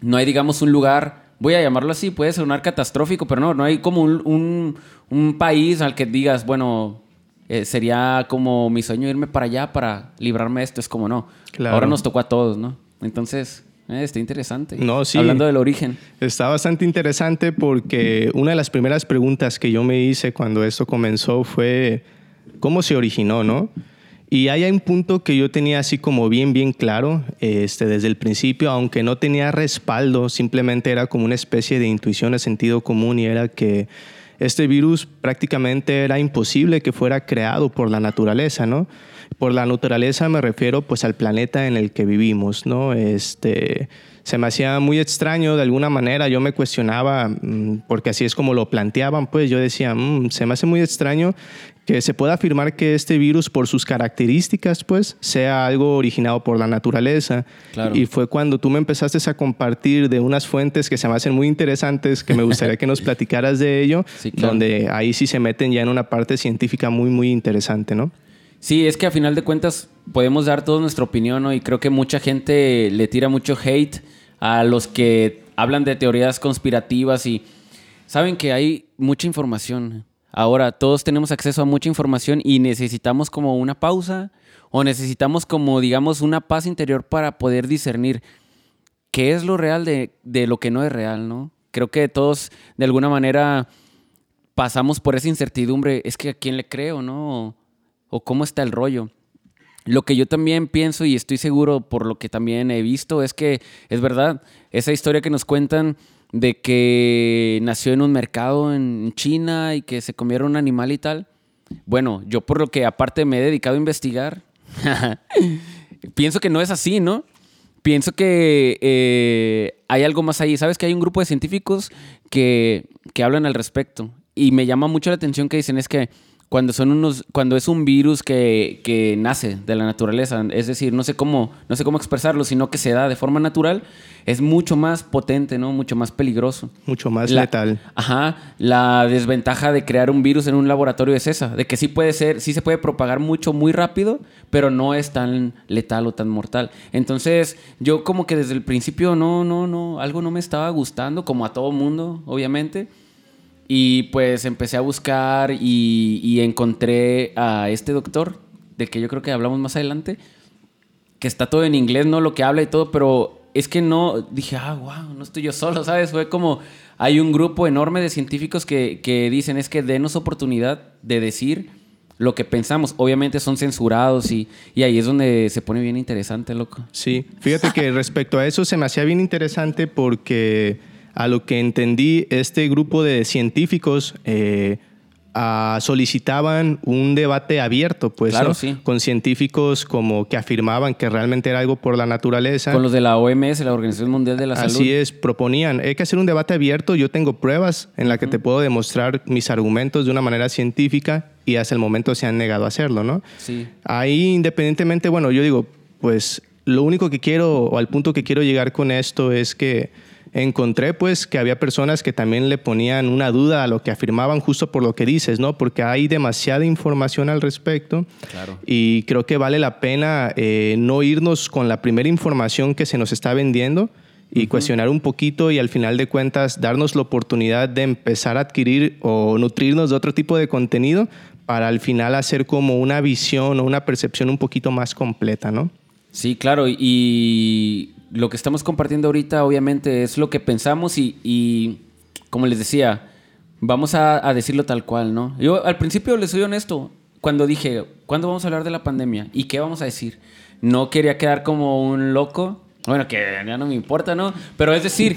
no 0.00 0.16
hay, 0.16 0.24
digamos, 0.24 0.62
un 0.62 0.72
lugar, 0.72 1.26
voy 1.38 1.52
a 1.52 1.60
llamarlo 1.60 1.92
así, 1.92 2.10
puede 2.10 2.32
sonar 2.32 2.62
catastrófico, 2.62 3.26
pero 3.26 3.42
no, 3.42 3.52
no 3.52 3.62
hay 3.62 3.80
como 3.80 4.00
un, 4.00 4.22
un, 4.24 4.76
un 5.10 5.36
país 5.36 5.82
al 5.82 5.94
que 5.94 6.06
digas, 6.06 6.46
bueno, 6.46 7.01
eh, 7.48 7.64
sería 7.64 8.26
como 8.28 8.70
mi 8.70 8.82
sueño 8.82 9.08
irme 9.08 9.26
para 9.26 9.46
allá 9.46 9.72
para 9.72 10.12
librarme 10.18 10.60
de 10.60 10.64
esto. 10.64 10.80
Es 10.80 10.88
como 10.88 11.08
no. 11.08 11.28
Claro. 11.50 11.74
Ahora 11.74 11.86
nos 11.86 12.02
tocó 12.02 12.18
a 12.18 12.28
todos, 12.28 12.56
¿no? 12.56 12.76
Entonces, 13.00 13.64
eh, 13.88 14.02
está 14.04 14.18
interesante. 14.18 14.76
No, 14.76 15.04
sí. 15.04 15.18
Hablando 15.18 15.44
del 15.44 15.56
origen. 15.56 15.98
Está 16.20 16.48
bastante 16.48 16.84
interesante 16.84 17.52
porque 17.52 18.30
una 18.34 18.50
de 18.52 18.56
las 18.56 18.70
primeras 18.70 19.04
preguntas 19.04 19.58
que 19.58 19.70
yo 19.70 19.82
me 19.84 20.00
hice 20.00 20.32
cuando 20.32 20.64
esto 20.64 20.86
comenzó 20.86 21.44
fue 21.44 22.04
cómo 22.60 22.82
se 22.82 22.96
originó, 22.96 23.44
¿no? 23.44 23.68
Y 24.30 24.48
hay 24.48 24.64
un 24.64 24.80
punto 24.80 25.22
que 25.22 25.36
yo 25.36 25.50
tenía 25.50 25.78
así 25.78 25.98
como 25.98 26.30
bien, 26.30 26.54
bien 26.54 26.72
claro 26.72 27.22
este, 27.40 27.84
desde 27.84 28.08
el 28.08 28.16
principio, 28.16 28.70
aunque 28.70 29.02
no 29.02 29.18
tenía 29.18 29.52
respaldo, 29.52 30.30
simplemente 30.30 30.90
era 30.90 31.06
como 31.06 31.26
una 31.26 31.34
especie 31.34 31.78
de 31.78 31.86
intuición 31.86 32.32
de 32.32 32.38
sentido 32.38 32.80
común 32.80 33.18
y 33.18 33.26
era 33.26 33.48
que 33.48 33.88
este 34.44 34.66
virus 34.66 35.06
prácticamente 35.06 36.04
era 36.04 36.18
imposible 36.18 36.80
que 36.80 36.92
fuera 36.92 37.26
creado 37.26 37.68
por 37.68 37.90
la 37.90 38.00
naturaleza, 38.00 38.66
¿no? 38.66 38.88
Por 39.38 39.52
la 39.52 39.66
naturaleza 39.66 40.28
me 40.28 40.40
refiero 40.40 40.82
pues 40.82 41.04
al 41.04 41.14
planeta 41.14 41.66
en 41.66 41.76
el 41.76 41.92
que 41.92 42.04
vivimos, 42.04 42.66
¿no? 42.66 42.92
Este, 42.92 43.88
se 44.24 44.38
me 44.38 44.48
hacía 44.48 44.80
muy 44.80 44.98
extraño 44.98 45.56
de 45.56 45.62
alguna 45.62 45.90
manera, 45.90 46.28
yo 46.28 46.40
me 46.40 46.52
cuestionaba, 46.52 47.28
mm, 47.28 47.84
porque 47.86 48.10
así 48.10 48.24
es 48.24 48.34
como 48.34 48.52
lo 48.52 48.68
planteaban, 48.68 49.28
pues 49.28 49.48
yo 49.48 49.58
decía, 49.58 49.94
mm, 49.94 50.30
se 50.30 50.44
me 50.46 50.54
hace 50.54 50.66
muy 50.66 50.80
extraño 50.80 51.34
que 51.86 52.00
se 52.00 52.14
pueda 52.14 52.34
afirmar 52.34 52.76
que 52.76 52.94
este 52.94 53.18
virus 53.18 53.50
por 53.50 53.66
sus 53.66 53.84
características 53.84 54.84
pues 54.84 55.16
sea 55.20 55.66
algo 55.66 55.96
originado 55.96 56.44
por 56.44 56.58
la 56.58 56.66
naturaleza 56.68 57.44
Claro. 57.72 57.96
y 57.96 58.06
fue 58.06 58.28
cuando 58.28 58.58
tú 58.58 58.70
me 58.70 58.78
empezaste 58.78 59.18
a 59.28 59.34
compartir 59.34 60.08
de 60.08 60.20
unas 60.20 60.46
fuentes 60.46 60.88
que 60.88 60.96
se 60.96 61.08
me 61.08 61.14
hacen 61.14 61.32
muy 61.34 61.48
interesantes 61.48 62.22
que 62.22 62.34
me 62.34 62.44
gustaría 62.44 62.76
que 62.76 62.86
nos 62.86 63.00
platicaras 63.02 63.58
de 63.58 63.82
ello 63.82 64.04
Sí, 64.18 64.30
claro. 64.30 64.48
donde 64.48 64.88
ahí 64.90 65.12
sí 65.12 65.26
se 65.26 65.40
meten 65.40 65.72
ya 65.72 65.80
en 65.82 65.88
una 65.88 66.08
parte 66.08 66.36
científica 66.36 66.88
muy 66.90 67.10
muy 67.10 67.30
interesante 67.30 67.94
¿no? 67.96 68.12
Sí, 68.60 68.86
es 68.86 68.96
que 68.96 69.06
a 69.06 69.10
final 69.10 69.34
de 69.34 69.42
cuentas 69.42 69.88
podemos 70.12 70.46
dar 70.46 70.64
toda 70.64 70.80
nuestra 70.80 71.02
opinión, 71.02 71.42
¿no? 71.42 71.52
Y 71.52 71.58
creo 71.60 71.80
que 71.80 71.90
mucha 71.90 72.20
gente 72.20 72.90
le 72.92 73.08
tira 73.08 73.28
mucho 73.28 73.58
hate 73.60 73.96
a 74.38 74.62
los 74.62 74.86
que 74.86 75.42
hablan 75.56 75.82
de 75.82 75.96
teorías 75.96 76.38
conspirativas 76.38 77.26
y 77.26 77.42
saben 78.06 78.36
que 78.36 78.52
hay 78.52 78.84
mucha 78.98 79.26
información. 79.26 80.04
Ahora 80.32 80.72
todos 80.72 81.04
tenemos 81.04 81.30
acceso 81.30 81.62
a 81.62 81.66
mucha 81.66 81.88
información 81.88 82.40
y 82.42 82.58
necesitamos 82.58 83.28
como 83.30 83.56
una 83.58 83.78
pausa 83.78 84.32
o 84.70 84.82
necesitamos 84.82 85.44
como, 85.44 85.80
digamos, 85.80 86.22
una 86.22 86.40
paz 86.40 86.64
interior 86.64 87.04
para 87.04 87.38
poder 87.38 87.68
discernir 87.68 88.22
qué 89.10 89.32
es 89.32 89.44
lo 89.44 89.58
real 89.58 89.84
de, 89.84 90.18
de 90.22 90.46
lo 90.46 90.58
que 90.58 90.70
no 90.70 90.82
es 90.82 90.90
real, 90.90 91.28
¿no? 91.28 91.52
Creo 91.70 91.88
que 91.88 92.08
todos 92.08 92.50
de 92.76 92.86
alguna 92.86 93.10
manera 93.10 93.68
pasamos 94.54 95.00
por 95.00 95.14
esa 95.16 95.28
incertidumbre. 95.28 96.00
Es 96.04 96.16
que 96.16 96.30
a 96.30 96.34
quién 96.34 96.56
le 96.56 96.66
creo, 96.68 97.02
¿no? 97.02 97.46
O, 97.46 97.54
o 98.08 98.24
cómo 98.24 98.44
está 98.44 98.62
el 98.62 98.72
rollo. 98.72 99.10
Lo 99.84 100.02
que 100.02 100.16
yo 100.16 100.26
también 100.26 100.68
pienso 100.68 101.04
y 101.04 101.16
estoy 101.16 101.38
seguro 101.38 101.88
por 101.88 102.06
lo 102.06 102.18
que 102.18 102.28
también 102.28 102.70
he 102.70 102.82
visto 102.82 103.22
es 103.22 103.34
que 103.34 103.60
es 103.88 104.00
verdad, 104.00 104.42
esa 104.70 104.92
historia 104.92 105.20
que 105.20 105.30
nos 105.30 105.44
cuentan 105.44 105.96
de 106.32 106.60
que 106.60 107.60
nació 107.62 107.92
en 107.92 108.02
un 108.02 108.10
mercado 108.10 108.74
en 108.74 109.12
China 109.14 109.74
y 109.74 109.82
que 109.82 110.00
se 110.00 110.14
comieron 110.14 110.52
un 110.52 110.56
animal 110.56 110.90
y 110.90 110.98
tal. 110.98 111.28
Bueno, 111.86 112.22
yo 112.26 112.40
por 112.40 112.58
lo 112.58 112.66
que 112.68 112.84
aparte 112.84 113.24
me 113.24 113.38
he 113.38 113.42
dedicado 113.42 113.76
a 113.76 113.78
investigar, 113.78 114.42
pienso 116.14 116.40
que 116.40 116.50
no 116.50 116.60
es 116.60 116.70
así, 116.70 117.00
¿no? 117.00 117.24
Pienso 117.82 118.12
que 118.12 118.78
eh, 118.80 119.82
hay 119.88 120.04
algo 120.04 120.22
más 120.22 120.40
ahí. 120.40 120.56
¿Sabes 120.56 120.78
que 120.78 120.86
hay 120.86 120.94
un 120.94 121.00
grupo 121.00 121.20
de 121.20 121.26
científicos 121.26 121.90
que, 122.30 122.88
que 123.12 123.24
hablan 123.24 123.44
al 123.44 123.54
respecto? 123.54 124.10
Y 124.34 124.52
me 124.52 124.66
llama 124.66 124.86
mucho 124.86 125.10
la 125.10 125.16
atención 125.16 125.48
que 125.48 125.58
dicen 125.58 125.78
es 125.78 125.88
que 125.88 126.08
cuando 126.52 126.74
son 126.74 126.90
unos 126.92 127.24
cuando 127.32 127.56
es 127.56 127.66
un 127.66 127.86
virus 127.86 128.22
que, 128.22 128.82
que 128.84 129.16
nace 129.16 129.56
de 129.56 129.74
la 129.74 129.86
naturaleza 129.86 130.44
es 130.50 130.66
decir 130.66 130.92
no 130.92 131.02
sé 131.02 131.14
cómo 131.14 131.50
no 131.70 131.76
sé 131.76 131.82
cómo 131.82 131.96
expresarlo 131.96 132.44
sino 132.44 132.68
que 132.68 132.76
se 132.76 132.90
da 132.90 133.08
de 133.08 133.16
forma 133.16 133.40
natural 133.40 133.84
es 134.26 134.42
mucho 134.42 134.76
más 134.76 135.02
potente 135.02 135.56
no 135.56 135.72
mucho 135.72 135.96
más 135.96 136.12
peligroso 136.12 136.68
mucho 136.84 137.10
más 137.10 137.30
La- 137.30 137.40
letal 137.40 137.80
Ajá, 137.94 138.54
la 138.58 139.06
desventaja 139.06 139.72
de 139.72 139.86
crear 139.86 140.10
un 140.10 140.22
virus 140.22 140.46
en 140.46 140.54
un 140.54 140.68
laboratorio 140.68 141.14
es 141.14 141.26
esa, 141.26 141.48
de 141.48 141.66
que 141.66 141.78
sí 141.78 141.88
puede 141.88 142.12
ser, 142.12 142.42
sí 142.42 142.52
se 142.52 142.60
puede 142.60 142.76
propagar 142.76 143.18
mucho, 143.18 143.54
muy 143.54 143.72
rápido, 143.72 144.20
pero 144.50 144.70
no 144.70 144.92
es 144.92 145.10
tan 145.12 145.54
letal 145.68 146.06
o 146.06 146.12
tan 146.12 146.28
mortal. 146.28 146.70
Entonces, 146.92 147.56
yo 147.80 148.04
como 148.04 148.26
que 148.26 148.36
desde 148.36 148.52
el 148.52 148.62
principio 148.62 149.16
no, 149.16 149.42
no, 149.44 149.66
no, 149.66 150.00
algo 150.00 150.20
no 150.20 150.30
me 150.30 150.40
estaba 150.40 150.68
gustando, 150.70 151.24
como 151.24 151.44
a 151.46 151.52
todo 151.52 151.72
mundo, 151.72 152.22
obviamente. 152.26 152.88
Y 153.74 154.02
pues 154.02 154.44
empecé 154.44 154.76
a 154.76 154.82
buscar 154.82 155.50
y, 155.50 156.40
encontré 156.42 157.32
a 157.36 157.70
este 157.70 157.92
doctor, 157.92 158.38
del 158.76 158.90
que 158.90 159.00
yo 159.00 159.08
creo 159.08 159.22
que 159.22 159.32
hablamos 159.32 159.58
más 159.60 159.76
adelante, 159.76 160.18
que 161.18 161.26
está 161.26 161.48
todo 161.48 161.64
en 161.64 161.74
inglés, 161.74 162.04
¿no? 162.04 162.20
Lo 162.20 162.34
que 162.34 162.44
habla 162.44 162.60
y 162.60 162.66
todo, 162.66 162.90
pero 162.90 163.40
es 163.54 163.68
que 163.68 163.80
no, 163.80 164.20
dije, 164.30 164.56
ah, 164.56 164.74
wow, 164.74 165.14
no 165.16 165.22
estoy 165.22 165.44
yo 165.44 165.52
solo, 165.52 165.84
¿sabes? 165.84 166.10
Fue 166.10 166.28
como, 166.28 166.58
hay 166.98 167.18
un 167.18 167.32
grupo 167.32 167.66
enorme 167.66 168.02
de 168.02 168.10
científicos 168.10 168.66
que, 168.66 169.00
que 169.02 169.30
dicen, 169.30 169.56
es 169.56 169.70
que 169.70 169.82
denos 169.82 170.16
oportunidad 170.16 170.92
de 171.00 171.20
decir 171.20 171.70
lo 172.18 172.34
que 172.34 172.44
pensamos. 172.44 172.92
Obviamente 172.98 173.40
son 173.40 173.56
censurados 173.56 174.32
y, 174.32 174.48
y 174.74 174.82
ahí 174.82 174.98
es 174.98 175.06
donde 175.06 175.48
se 175.48 175.62
pone 175.62 175.80
bien 175.80 175.96
interesante, 175.96 176.54
loco. 176.54 176.84
Sí, 176.92 177.24
fíjate 177.40 177.70
que 177.70 177.90
respecto 177.90 178.38
a 178.38 178.46
eso 178.46 178.66
se 178.66 178.76
me 178.76 178.84
hacía 178.84 179.04
bien 179.04 179.18
interesante 179.18 179.86
porque 179.86 180.91
a 181.14 181.28
lo 181.28 181.44
que 181.44 181.60
entendí, 181.60 182.26
este 182.30 182.68
grupo 182.68 183.02
de 183.02 183.24
científicos 183.24 184.14
eh, 184.24 184.78
solicitaban 185.80 186.78
un 186.84 187.14
debate 187.14 187.60
abierto, 187.60 188.10
pues, 188.10 188.32
Claro, 188.32 188.48
¿no? 188.48 188.54
sí. 188.54 188.76
con 188.82 189.00
científicos 189.00 189.84
como 189.84 190.28
que 190.28 190.36
afirmaban 190.36 190.94
que 190.94 191.08
realmente 191.08 191.50
era 191.50 191.60
algo 191.60 191.76
por 191.76 191.96
la 191.96 192.06
naturaleza. 192.06 192.72
Con 192.72 192.82
los 192.82 192.92
de 192.92 193.00
la 193.00 193.16
OMS, 193.16 193.60
la 193.60 193.72
Organización 193.72 194.10
Mundial 194.10 194.36
de 194.36 194.46
la 194.46 194.56
Salud. 194.56 194.72
Así 194.74 194.92
es, 194.92 195.12
proponían, 195.12 195.80
hay 195.80 195.94
que 195.94 196.02
hacer 196.02 196.18
un 196.18 196.26
debate 196.26 196.54
abierto, 196.54 196.94
yo 196.94 197.10
tengo 197.10 197.34
pruebas 197.34 197.88
en 197.96 198.08
las 198.08 198.18
que 198.18 198.26
te 198.26 198.38
puedo 198.38 198.60
demostrar 198.60 199.22
mis 199.26 199.50
argumentos 199.50 200.04
de 200.04 200.10
una 200.10 200.20
manera 200.20 200.48
científica 200.48 201.30
y 201.46 201.56
hasta 201.56 201.74
el 201.74 201.78
momento 201.78 202.14
se 202.14 202.26
han 202.26 202.36
negado 202.38 202.64
a 202.64 202.68
hacerlo, 202.68 203.02
¿no? 203.02 203.22
Sí. 203.38 203.66
Ahí 203.84 204.34
independientemente, 204.34 205.08
bueno, 205.08 205.30
yo 205.30 205.42
digo, 205.42 205.66
pues 206.00 206.42
lo 206.64 206.82
único 206.82 207.10
que 207.10 207.20
quiero 207.20 207.64
o 207.64 207.78
al 207.78 207.88
punto 207.88 208.12
que 208.12 208.22
quiero 208.22 208.42
llegar 208.42 208.72
con 208.72 208.90
esto 208.90 209.32
es 209.32 209.54
que 209.54 209.90
encontré 210.32 210.94
pues 210.94 211.26
que 211.26 211.38
había 211.38 211.58
personas 211.60 212.02
que 212.02 212.12
también 212.12 212.48
le 212.48 212.56
ponían 212.58 213.08
una 213.08 213.30
duda 213.30 213.64
a 213.64 213.66
lo 213.66 213.82
que 213.82 213.90
afirmaban 213.90 214.40
justo 214.40 214.72
por 214.72 214.82
lo 214.82 214.94
que 214.94 215.04
dices, 215.06 215.38
¿no? 215.40 215.58
Porque 215.58 215.82
hay 215.82 216.08
demasiada 216.08 216.64
información 216.64 217.28
al 217.28 217.40
respecto 217.42 218.06
Claro. 218.30 218.58
y 218.66 219.02
creo 219.02 219.26
que 219.26 219.36
vale 219.36 219.58
la 219.58 219.78
pena 219.80 220.32
eh, 220.36 220.76
no 220.78 221.02
irnos 221.02 221.48
con 221.50 221.68
la 221.68 221.82
primera 221.82 222.08
información 222.08 222.74
que 222.74 222.86
se 222.86 222.96
nos 222.98 223.12
está 223.12 223.34
vendiendo 223.34 223.90
y 224.34 224.46
cuestionar 224.46 224.88
un 224.88 225.00
poquito 225.00 225.50
y 225.50 225.58
al 225.58 225.68
final 225.68 225.98
de 225.98 226.06
cuentas 226.06 226.60
darnos 226.62 226.94
la 226.94 227.02
oportunidad 227.02 227.68
de 227.68 227.82
empezar 227.82 228.38
a 228.38 228.40
adquirir 228.40 228.96
o 229.00 229.36
nutrirnos 229.38 229.90
de 229.90 229.96
otro 229.96 230.14
tipo 230.14 230.38
de 230.38 230.48
contenido 230.48 231.06
para 231.44 231.68
al 231.68 231.80
final 231.80 232.14
hacer 232.14 232.46
como 232.46 232.80
una 232.80 233.02
visión 233.02 233.60
o 233.60 233.64
una 233.64 233.84
percepción 233.84 234.30
un 234.30 234.38
poquito 234.38 234.70
más 234.70 234.94
completa, 234.94 235.50
¿no? 235.50 235.70
Sí, 236.12 236.36
claro, 236.36 236.66
y- 236.68 236.76
y 236.78 237.90
lo 238.12 238.28
que 238.28 238.36
estamos 238.36 238.62
compartiendo 238.62 239.08
ahorita 239.08 239.44
obviamente 239.44 240.02
es 240.02 240.18
lo 240.18 240.30
que 240.30 240.38
pensamos 240.38 240.98
y, 240.98 241.80
como 242.30 242.46
les 242.46 242.58
decía, 242.58 243.08
vamos 243.60 243.94
a, 243.94 244.26
a 244.26 244.34
decirlo 244.34 244.64
tal 244.64 244.84
cual, 244.84 245.14
¿no? 245.14 245.34
Yo 245.38 245.64
al 245.64 245.78
principio 245.78 246.16
les 246.16 246.30
soy 246.30 246.42
honesto, 246.42 246.90
cuando 247.22 247.46
dije, 247.46 247.84
¿cuándo 248.06 248.28
vamos 248.28 248.44
a 248.44 248.48
hablar 248.48 248.64
de 248.64 248.70
la 248.70 248.82
pandemia? 248.82 249.28
¿Y 249.32 249.44
qué 249.44 249.60
vamos 249.60 249.80
a 249.80 249.86
decir? 249.86 250.18
No 250.60 250.90
quería 250.90 251.18
quedar 251.18 251.42
como 251.42 251.82
un 251.82 252.12
loco, 252.12 252.60
bueno, 252.86 253.06
que 253.08 253.42
ya 253.46 253.56
no 253.56 253.66
me 253.66 253.74
importa, 253.74 254.14
¿no? 254.14 254.34
Pero 254.56 254.74
es 254.74 254.82
decir, 254.82 255.16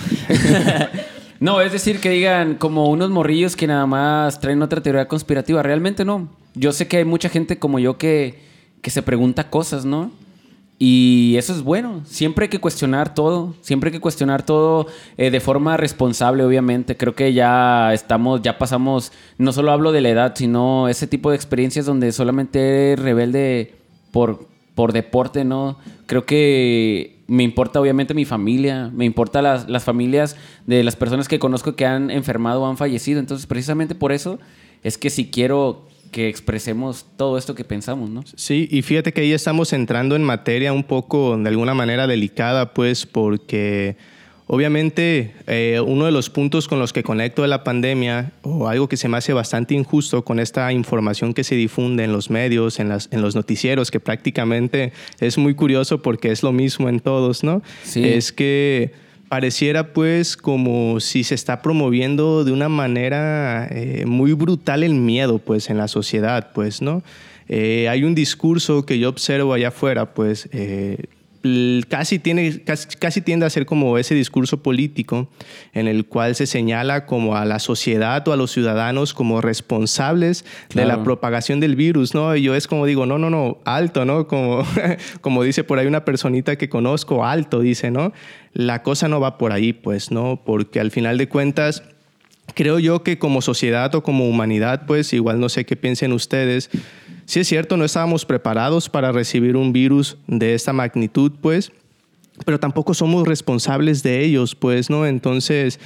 no, 1.39 1.61
es 1.61 1.71
decir 1.71 1.99
que 1.99 2.11
digan 2.11 2.55
como 2.55 2.89
unos 2.89 3.09
morrillos 3.09 3.55
que 3.55 3.67
nada 3.67 3.87
más 3.87 4.39
traen 4.39 4.61
otra 4.61 4.81
teoría 4.81 5.07
conspirativa, 5.07 5.63
realmente 5.63 6.05
no. 6.05 6.29
Yo 6.53 6.71
sé 6.71 6.87
que 6.87 6.97
hay 6.97 7.05
mucha 7.05 7.27
gente 7.27 7.57
como 7.57 7.79
yo 7.79 7.97
que, 7.97 8.39
que 8.81 8.91
se 8.91 9.01
pregunta 9.01 9.49
cosas, 9.49 9.83
¿no? 9.83 10.11
Y 10.77 11.35
eso 11.37 11.53
es 11.53 11.61
bueno. 11.61 12.01
Siempre 12.05 12.45
hay 12.45 12.49
que 12.49 12.59
cuestionar 12.59 13.13
todo. 13.13 13.55
Siempre 13.61 13.89
hay 13.89 13.93
que 13.93 14.01
cuestionar 14.01 14.45
todo 14.45 14.87
eh, 15.17 15.31
de 15.31 15.39
forma 15.39 15.77
responsable, 15.77 16.43
obviamente. 16.43 16.97
Creo 16.97 17.15
que 17.15 17.33
ya 17.33 17.93
estamos, 17.93 18.41
ya 18.41 18.57
pasamos. 18.57 19.13
No 19.37 19.53
solo 19.53 19.71
hablo 19.71 19.93
de 19.93 20.01
la 20.01 20.09
edad, 20.09 20.33
sino 20.35 20.89
ese 20.89 21.07
tipo 21.07 21.29
de 21.29 21.37
experiencias 21.37 21.85
donde 21.85 22.11
solamente 22.11 22.59
eres 22.91 22.99
rebelde 22.99 23.75
por, 24.11 24.47
por 24.75 24.91
deporte, 24.91 25.45
¿no? 25.45 25.77
Creo 26.07 26.25
que 26.25 27.23
me 27.27 27.43
importa 27.43 27.79
obviamente 27.79 28.13
mi 28.13 28.25
familia, 28.25 28.91
me 28.93 29.05
importa 29.05 29.41
las, 29.41 29.69
las 29.69 29.83
familias 29.83 30.35
de 30.67 30.83
las 30.83 30.95
personas 30.95 31.27
que 31.27 31.39
conozco 31.39 31.75
que 31.75 31.85
han 31.85 32.11
enfermado 32.11 32.61
o 32.61 32.67
han 32.67 32.77
fallecido. 32.77 33.21
Entonces, 33.21 33.47
precisamente 33.47 33.95
por 33.95 34.11
eso 34.11 34.39
es 34.83 34.97
que 34.97 35.09
si 35.09 35.31
quiero 35.31 35.87
que 36.15 36.29
expresemos 36.29 37.05
todo 37.17 37.37
esto 37.37 37.55
que 37.55 37.65
pensamos, 37.65 38.09
¿no? 38.09 38.23
Sí, 38.37 38.69
y 38.71 38.83
fíjate 38.83 39.11
que 39.11 39.19
ahí 39.19 39.33
estamos 39.33 39.73
entrando 39.73 40.15
en 40.15 40.23
materia 40.23 40.71
un 40.71 40.85
poco, 40.85 41.35
de 41.35 41.49
alguna 41.49 41.73
manera 41.73 42.07
delicada, 42.07 42.73
pues, 42.73 43.05
porque 43.05 43.97
obviamente 44.47 45.33
eh, 45.45 45.81
uno 45.85 46.05
de 46.05 46.13
los 46.13 46.29
puntos 46.29 46.69
con 46.69 46.79
los 46.79 46.93
que 46.93 47.03
conecto 47.03 47.41
de 47.41 47.49
la 47.49 47.65
pandemia, 47.65 48.31
o 48.43 48.69
algo 48.69 48.87
que 48.87 48.95
se 48.95 49.09
me 49.09 49.17
hace 49.17 49.33
bastante 49.33 49.73
injusto 49.73 50.23
con 50.23 50.39
esta 50.39 50.71
información 50.71 51.33
que 51.33 51.43
se 51.43 51.55
difunde 51.55 52.05
en 52.05 52.13
los 52.13 52.29
medios, 52.29 52.79
en, 52.79 52.87
las, 52.87 53.09
en 53.11 53.21
los 53.21 53.35
noticieros, 53.35 53.91
que 53.91 53.99
prácticamente 53.99 54.93
es 55.19 55.37
muy 55.37 55.53
curioso 55.53 56.01
porque 56.01 56.31
es 56.31 56.43
lo 56.43 56.53
mismo 56.53 56.87
en 56.87 57.01
todos, 57.01 57.43
¿no? 57.43 57.61
Sí. 57.83 58.07
Es 58.07 58.31
que 58.31 58.93
pareciera 59.35 59.91
pues 59.91 60.37
como 60.37 61.01
si 61.01 61.25
se 61.25 61.35
está 61.35 61.61
promoviendo 61.61 62.45
de 62.45 62.53
una 62.53 62.69
manera 62.69 63.67
eh, 63.69 64.05
muy 64.07 64.31
brutal 64.31 64.81
el 64.81 64.93
miedo 64.93 65.39
pues 65.39 65.69
en 65.69 65.77
la 65.77 65.89
sociedad 65.89 66.51
pues 66.53 66.81
no 66.81 67.03
Eh, 67.47 67.87
hay 67.89 68.03
un 68.03 68.15
discurso 68.15 68.85
que 68.87 68.97
yo 68.97 69.07
observo 69.09 69.53
allá 69.53 69.67
afuera 69.67 70.05
pues 70.15 70.49
eh, 70.51 70.97
casi, 71.87 72.19
tiene, 72.19 72.61
casi, 72.63 72.87
casi 72.97 73.21
tiende 73.21 73.45
a 73.45 73.49
ser 73.49 73.65
como 73.65 73.97
ese 73.97 74.15
discurso 74.15 74.63
político 74.63 75.29
en 75.73 75.87
el 75.87 76.05
cual 76.05 76.35
se 76.35 76.47
señala 76.47 77.05
como 77.05 77.35
a 77.35 77.45
la 77.45 77.59
sociedad 77.59 78.27
o 78.27 78.33
a 78.33 78.37
los 78.37 78.51
ciudadanos 78.51 79.13
como 79.13 79.41
responsables 79.41 80.45
de 80.73 80.85
la 80.85 81.03
propagación 81.03 81.59
del 81.59 81.75
virus, 81.75 82.13
¿no? 82.13 82.35
Y 82.35 82.43
yo 82.43 82.55
es 82.55 82.67
como 82.67 82.85
digo, 82.85 83.05
no, 83.05 83.17
no, 83.17 83.29
no, 83.29 83.59
alto, 83.65 84.05
¿no? 84.05 84.27
Como, 84.27 84.63
como 85.21 85.43
dice 85.43 85.63
por 85.63 85.79
ahí 85.79 85.87
una 85.87 86.05
personita 86.05 86.55
que 86.57 86.69
conozco, 86.69 87.25
alto, 87.25 87.59
dice, 87.59 87.91
¿no? 87.91 88.13
La 88.53 88.83
cosa 88.83 89.07
no 89.07 89.19
va 89.19 89.37
por 89.37 89.51
ahí, 89.51 89.73
pues, 89.73 90.11
¿no? 90.11 90.41
Porque 90.43 90.79
al 90.79 90.91
final 90.91 91.17
de 91.17 91.27
cuentas, 91.27 91.83
creo 92.53 92.79
yo 92.79 93.03
que 93.03 93.17
como 93.19 93.41
sociedad 93.41 93.93
o 93.95 94.03
como 94.03 94.27
humanidad, 94.27 94.85
pues 94.85 95.13
igual 95.13 95.39
no 95.39 95.49
sé 95.49 95.65
qué 95.65 95.75
piensen 95.75 96.13
ustedes. 96.13 96.69
Sí 97.25 97.39
es 97.39 97.47
cierto, 97.47 97.75
no 97.77 97.85
estábamos 97.85 98.25
preparados 98.25 98.89
para 98.89 99.11
recibir 99.11 99.55
un 99.55 99.73
virus 99.73 100.17
de 100.27 100.53
esta 100.53 100.73
magnitud, 100.73 101.31
pues, 101.41 101.71
pero 102.45 102.59
tampoco 102.59 102.93
somos 102.93 103.27
responsables 103.27 104.03
de 104.03 104.23
ellos, 104.23 104.55
pues, 104.55 104.89
¿no? 104.89 105.05
Entonces, 105.05 105.79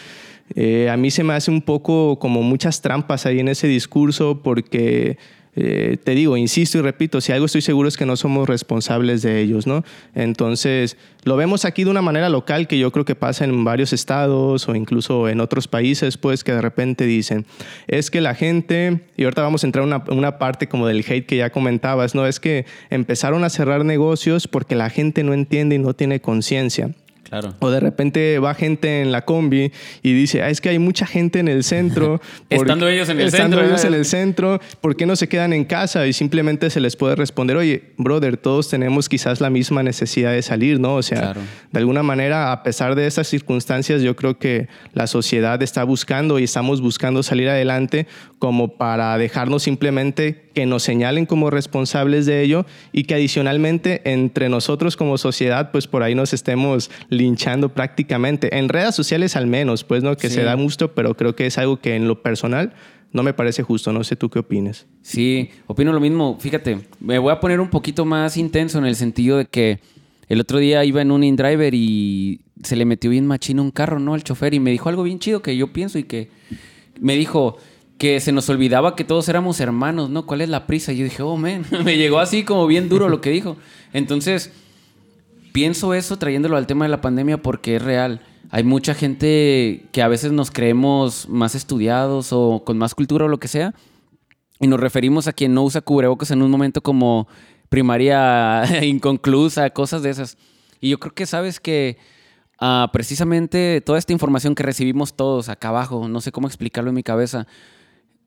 eh, 0.55 0.89
a 0.89 0.98
mí 0.98 1.12
se 1.12 1.24
me 1.24 1.34
hace 1.34 1.51
un 1.51 1.62
poco 1.62 2.19
como 2.19 2.41
muchas 2.41 2.81
trampas 2.81 3.25
ahí 3.25 3.39
en 3.39 3.48
ese 3.48 3.67
discurso 3.67 4.41
porque... 4.43 5.17
eh, 5.61 5.97
te 6.01 6.15
digo, 6.15 6.37
insisto 6.37 6.77
y 6.77 6.81
repito, 6.81 7.19
si 7.19 7.33
algo 7.33 7.45
estoy 7.45 7.61
seguro 7.61 7.89
es 7.89 7.97
que 7.97 8.05
no 8.05 8.15
somos 8.15 8.47
responsables 8.47 9.21
de 9.21 9.41
ellos, 9.41 9.67
¿no? 9.67 9.83
Entonces, 10.15 10.95
lo 11.25 11.35
vemos 11.35 11.65
aquí 11.65 11.83
de 11.83 11.89
una 11.89 12.01
manera 12.01 12.29
local 12.29 12.67
que 12.67 12.79
yo 12.79 12.91
creo 12.91 13.03
que 13.03 13.15
pasa 13.15 13.43
en 13.43 13.65
varios 13.65 13.91
estados 13.91 14.69
o 14.69 14.75
incluso 14.75 15.27
en 15.27 15.41
otros 15.41 15.67
países, 15.67 16.17
pues 16.17 16.45
que 16.45 16.53
de 16.53 16.61
repente 16.61 17.05
dicen, 17.05 17.45
es 17.87 18.09
que 18.09 18.21
la 18.21 18.35
gente, 18.35 19.01
y 19.17 19.25
ahorita 19.25 19.41
vamos 19.41 19.65
a 19.65 19.67
entrar 19.67 19.83
en 19.83 19.93
una, 19.93 20.03
una 20.09 20.37
parte 20.37 20.69
como 20.69 20.87
del 20.87 21.03
hate 21.05 21.25
que 21.25 21.35
ya 21.35 21.49
comentabas, 21.49 22.15
¿no? 22.15 22.25
Es 22.25 22.39
que 22.39 22.65
empezaron 22.89 23.43
a 23.43 23.49
cerrar 23.49 23.83
negocios 23.83 24.47
porque 24.47 24.75
la 24.75 24.89
gente 24.89 25.23
no 25.23 25.33
entiende 25.33 25.75
y 25.75 25.79
no 25.79 25.93
tiene 25.93 26.21
conciencia. 26.21 26.91
Claro. 27.29 27.53
O 27.59 27.69
de 27.69 27.79
repente 27.79 28.39
va 28.39 28.53
gente 28.55 29.01
en 29.01 29.12
la 29.12 29.24
combi 29.24 29.71
y 30.01 30.13
dice, 30.13 30.41
ah, 30.41 30.50
es 30.50 30.62
que 30.62 30.69
hay 30.69 30.79
mucha 30.79 31.05
gente 31.05 31.39
en 31.39 31.48
el 31.48 31.63
centro. 31.63 32.19
Estando 32.50 32.88
ellos 32.89 33.07
en 33.09 33.19
el 33.19 33.27
estando 33.27 33.57
centro, 33.57 33.59
ellos 33.62 33.81
¿verdad? 33.83 33.93
en 33.93 34.00
el 34.00 34.05
centro, 34.05 34.59
¿por 34.81 34.95
qué 34.95 35.05
no 35.05 35.15
se 35.15 35.27
quedan 35.29 35.53
en 35.53 35.63
casa? 35.65 36.07
Y 36.07 36.13
simplemente 36.13 36.69
se 36.69 36.79
les 36.79 36.95
puede 36.95 37.15
responder, 37.15 37.55
oye, 37.57 37.83
brother, 37.98 38.38
todos 38.38 38.69
tenemos 38.69 39.07
quizás 39.07 39.41
la 39.41 39.50
misma 39.50 39.83
necesidad 39.83 40.31
de 40.31 40.41
salir, 40.41 40.79
¿no? 40.79 40.95
O 40.95 41.03
sea, 41.03 41.19
Claro. 41.19 41.41
de 41.71 41.79
alguna 41.79 42.01
manera, 42.03 42.51
a 42.51 42.63
pesar 42.63 42.95
de 42.95 43.05
estas 43.05 43.27
circunstancias, 43.27 44.01
yo 44.01 44.15
creo 44.15 44.39
que 44.39 44.67
la 44.93 45.05
sociedad 45.07 45.62
está 45.62 45.83
buscando 45.83 46.39
y 46.39 46.43
estamos 46.45 46.81
buscando 46.81 47.21
salir 47.24 47.50
adelante 47.50 48.07
como 48.39 48.69
para 48.77 49.17
dejarnos 49.17 49.63
simplemente 49.63 50.50
que 50.55 50.65
nos 50.65 50.83
señalen 50.83 51.25
como 51.25 51.50
responsables 51.50 52.25
de 52.25 52.41
ello 52.41 52.65
y 52.91 53.03
que 53.03 53.15
adicionalmente 53.15 54.01
entre 54.05 54.50
nosotros 54.50 54.98
como 54.98 55.17
sociedad, 55.17 55.71
pues 55.71 55.88
por 55.88 56.03
ahí 56.03 56.15
nos 56.15 56.33
estemos 56.33 56.89
linchando 57.19 57.69
prácticamente. 57.69 58.57
En 58.57 58.69
redes 58.69 58.95
sociales 58.95 59.35
al 59.35 59.45
menos, 59.45 59.83
pues, 59.83 60.01
¿no? 60.03 60.17
Que 60.17 60.29
Sí. 60.29 60.35
se 60.35 60.43
da 60.43 60.55
gusto, 60.55 60.93
pero 60.95 61.15
creo 61.15 61.35
que 61.35 61.45
es 61.45 61.57
algo 61.57 61.79
que 61.79 61.95
en 61.95 62.07
lo 62.07 62.23
personal 62.23 62.73
no 63.11 63.21
me 63.23 63.33
parece 63.33 63.61
justo. 63.63 63.93
No 63.93 64.03
sé 64.03 64.15
tú 64.15 64.29
qué 64.29 64.39
opines. 64.39 64.88
Sí, 65.01 65.49
opino 65.67 65.91
lo 65.93 65.99
mismo. 65.99 66.38
Fíjate, 66.39 66.79
me 66.99 67.19
voy 67.19 67.31
a 67.31 67.39
poner 67.39 67.59
un 67.59 67.69
poquito 67.69 68.05
más 68.05 68.38
intenso 68.38 68.77
en 68.79 68.85
el 68.85 68.95
sentido 68.95 69.38
de 69.38 69.45
que 69.45 69.79
el 70.27 70.39
otro 70.39 70.59
día 70.59 70.83
iba 70.85 71.01
en 71.01 71.11
un 71.11 71.23
InDriver 71.23 71.73
y 71.73 72.41
se 72.63 72.75
le 72.75 72.85
metió 72.85 73.09
bien 73.09 73.25
machino 73.25 73.61
un 73.63 73.71
carro, 73.71 73.99
¿no? 73.99 74.13
Al 74.13 74.23
chofer 74.23 74.53
y 74.53 74.59
me 74.59 74.71
dijo 74.71 74.89
algo 74.89 75.03
bien 75.03 75.19
chido 75.19 75.41
que 75.41 75.55
yo 75.57 75.73
pienso 75.73 75.97
y 75.97 76.03
que 76.03 76.29
me 76.99 77.15
dijo 77.15 77.57
que 77.97 78.19
se 78.21 78.31
nos 78.31 78.47
olvidaba 78.49 78.95
que 78.95 79.03
todos 79.03 79.27
éramos 79.27 79.59
hermanos, 79.59 80.09
¿no? 80.09 80.25
¿Cuál 80.25 80.41
es 80.41 80.49
la 80.49 80.67
prisa? 80.67 80.93
Y 80.93 80.97
yo 80.97 81.03
dije, 81.03 81.21
oh, 81.23 81.35
man, 81.35 81.65
me 81.83 81.97
llegó 81.97 82.19
así 82.19 82.43
como 82.43 82.65
bien 82.67 82.88
duro 82.89 83.09
lo 83.09 83.19
que 83.21 83.29
dijo. 83.31 83.57
Entonces, 83.91 84.51
pienso 85.59 85.93
eso 85.93 86.17
trayéndolo 86.17 86.55
al 86.55 86.67
tema 86.67 86.85
de 86.85 86.89
la 86.89 87.01
pandemia 87.01 87.41
porque 87.41 87.75
es 87.75 87.81
real. 87.81 88.21
Hay 88.49 88.63
mucha 88.63 88.93
gente 88.93 89.89
que 89.91 90.01
a 90.01 90.07
veces 90.07 90.31
nos 90.31 90.51
creemos 90.51 91.27
más 91.27 91.53
estudiados 91.53 92.29
o 92.31 92.63
con 92.65 92.77
más 92.77 92.95
cultura 92.95 93.25
o 93.25 93.27
lo 93.27 93.41
que 93.41 93.49
sea. 93.49 93.75
Y 94.61 94.67
nos 94.67 94.79
referimos 94.79 95.27
a 95.27 95.33
quien 95.33 95.53
no 95.53 95.63
usa 95.63 95.81
cubrebocas 95.81 96.31
en 96.31 96.43
un 96.43 96.49
momento 96.49 96.79
como 96.79 97.27
primaria 97.67 98.63
inconclusa, 98.85 99.69
cosas 99.71 100.01
de 100.01 100.11
esas. 100.11 100.37
Y 100.79 100.91
yo 100.91 100.97
creo 100.97 101.13
que 101.13 101.25
sabes 101.25 101.59
que 101.59 101.97
ah, 102.57 102.89
precisamente 102.93 103.81
toda 103.85 103.99
esta 103.99 104.13
información 104.13 104.55
que 104.55 104.63
recibimos 104.63 105.13
todos 105.13 105.49
acá 105.49 105.67
abajo, 105.67 106.07
no 106.07 106.21
sé 106.21 106.31
cómo 106.31 106.47
explicarlo 106.47 106.89
en 106.89 106.95
mi 106.95 107.03
cabeza, 107.03 107.47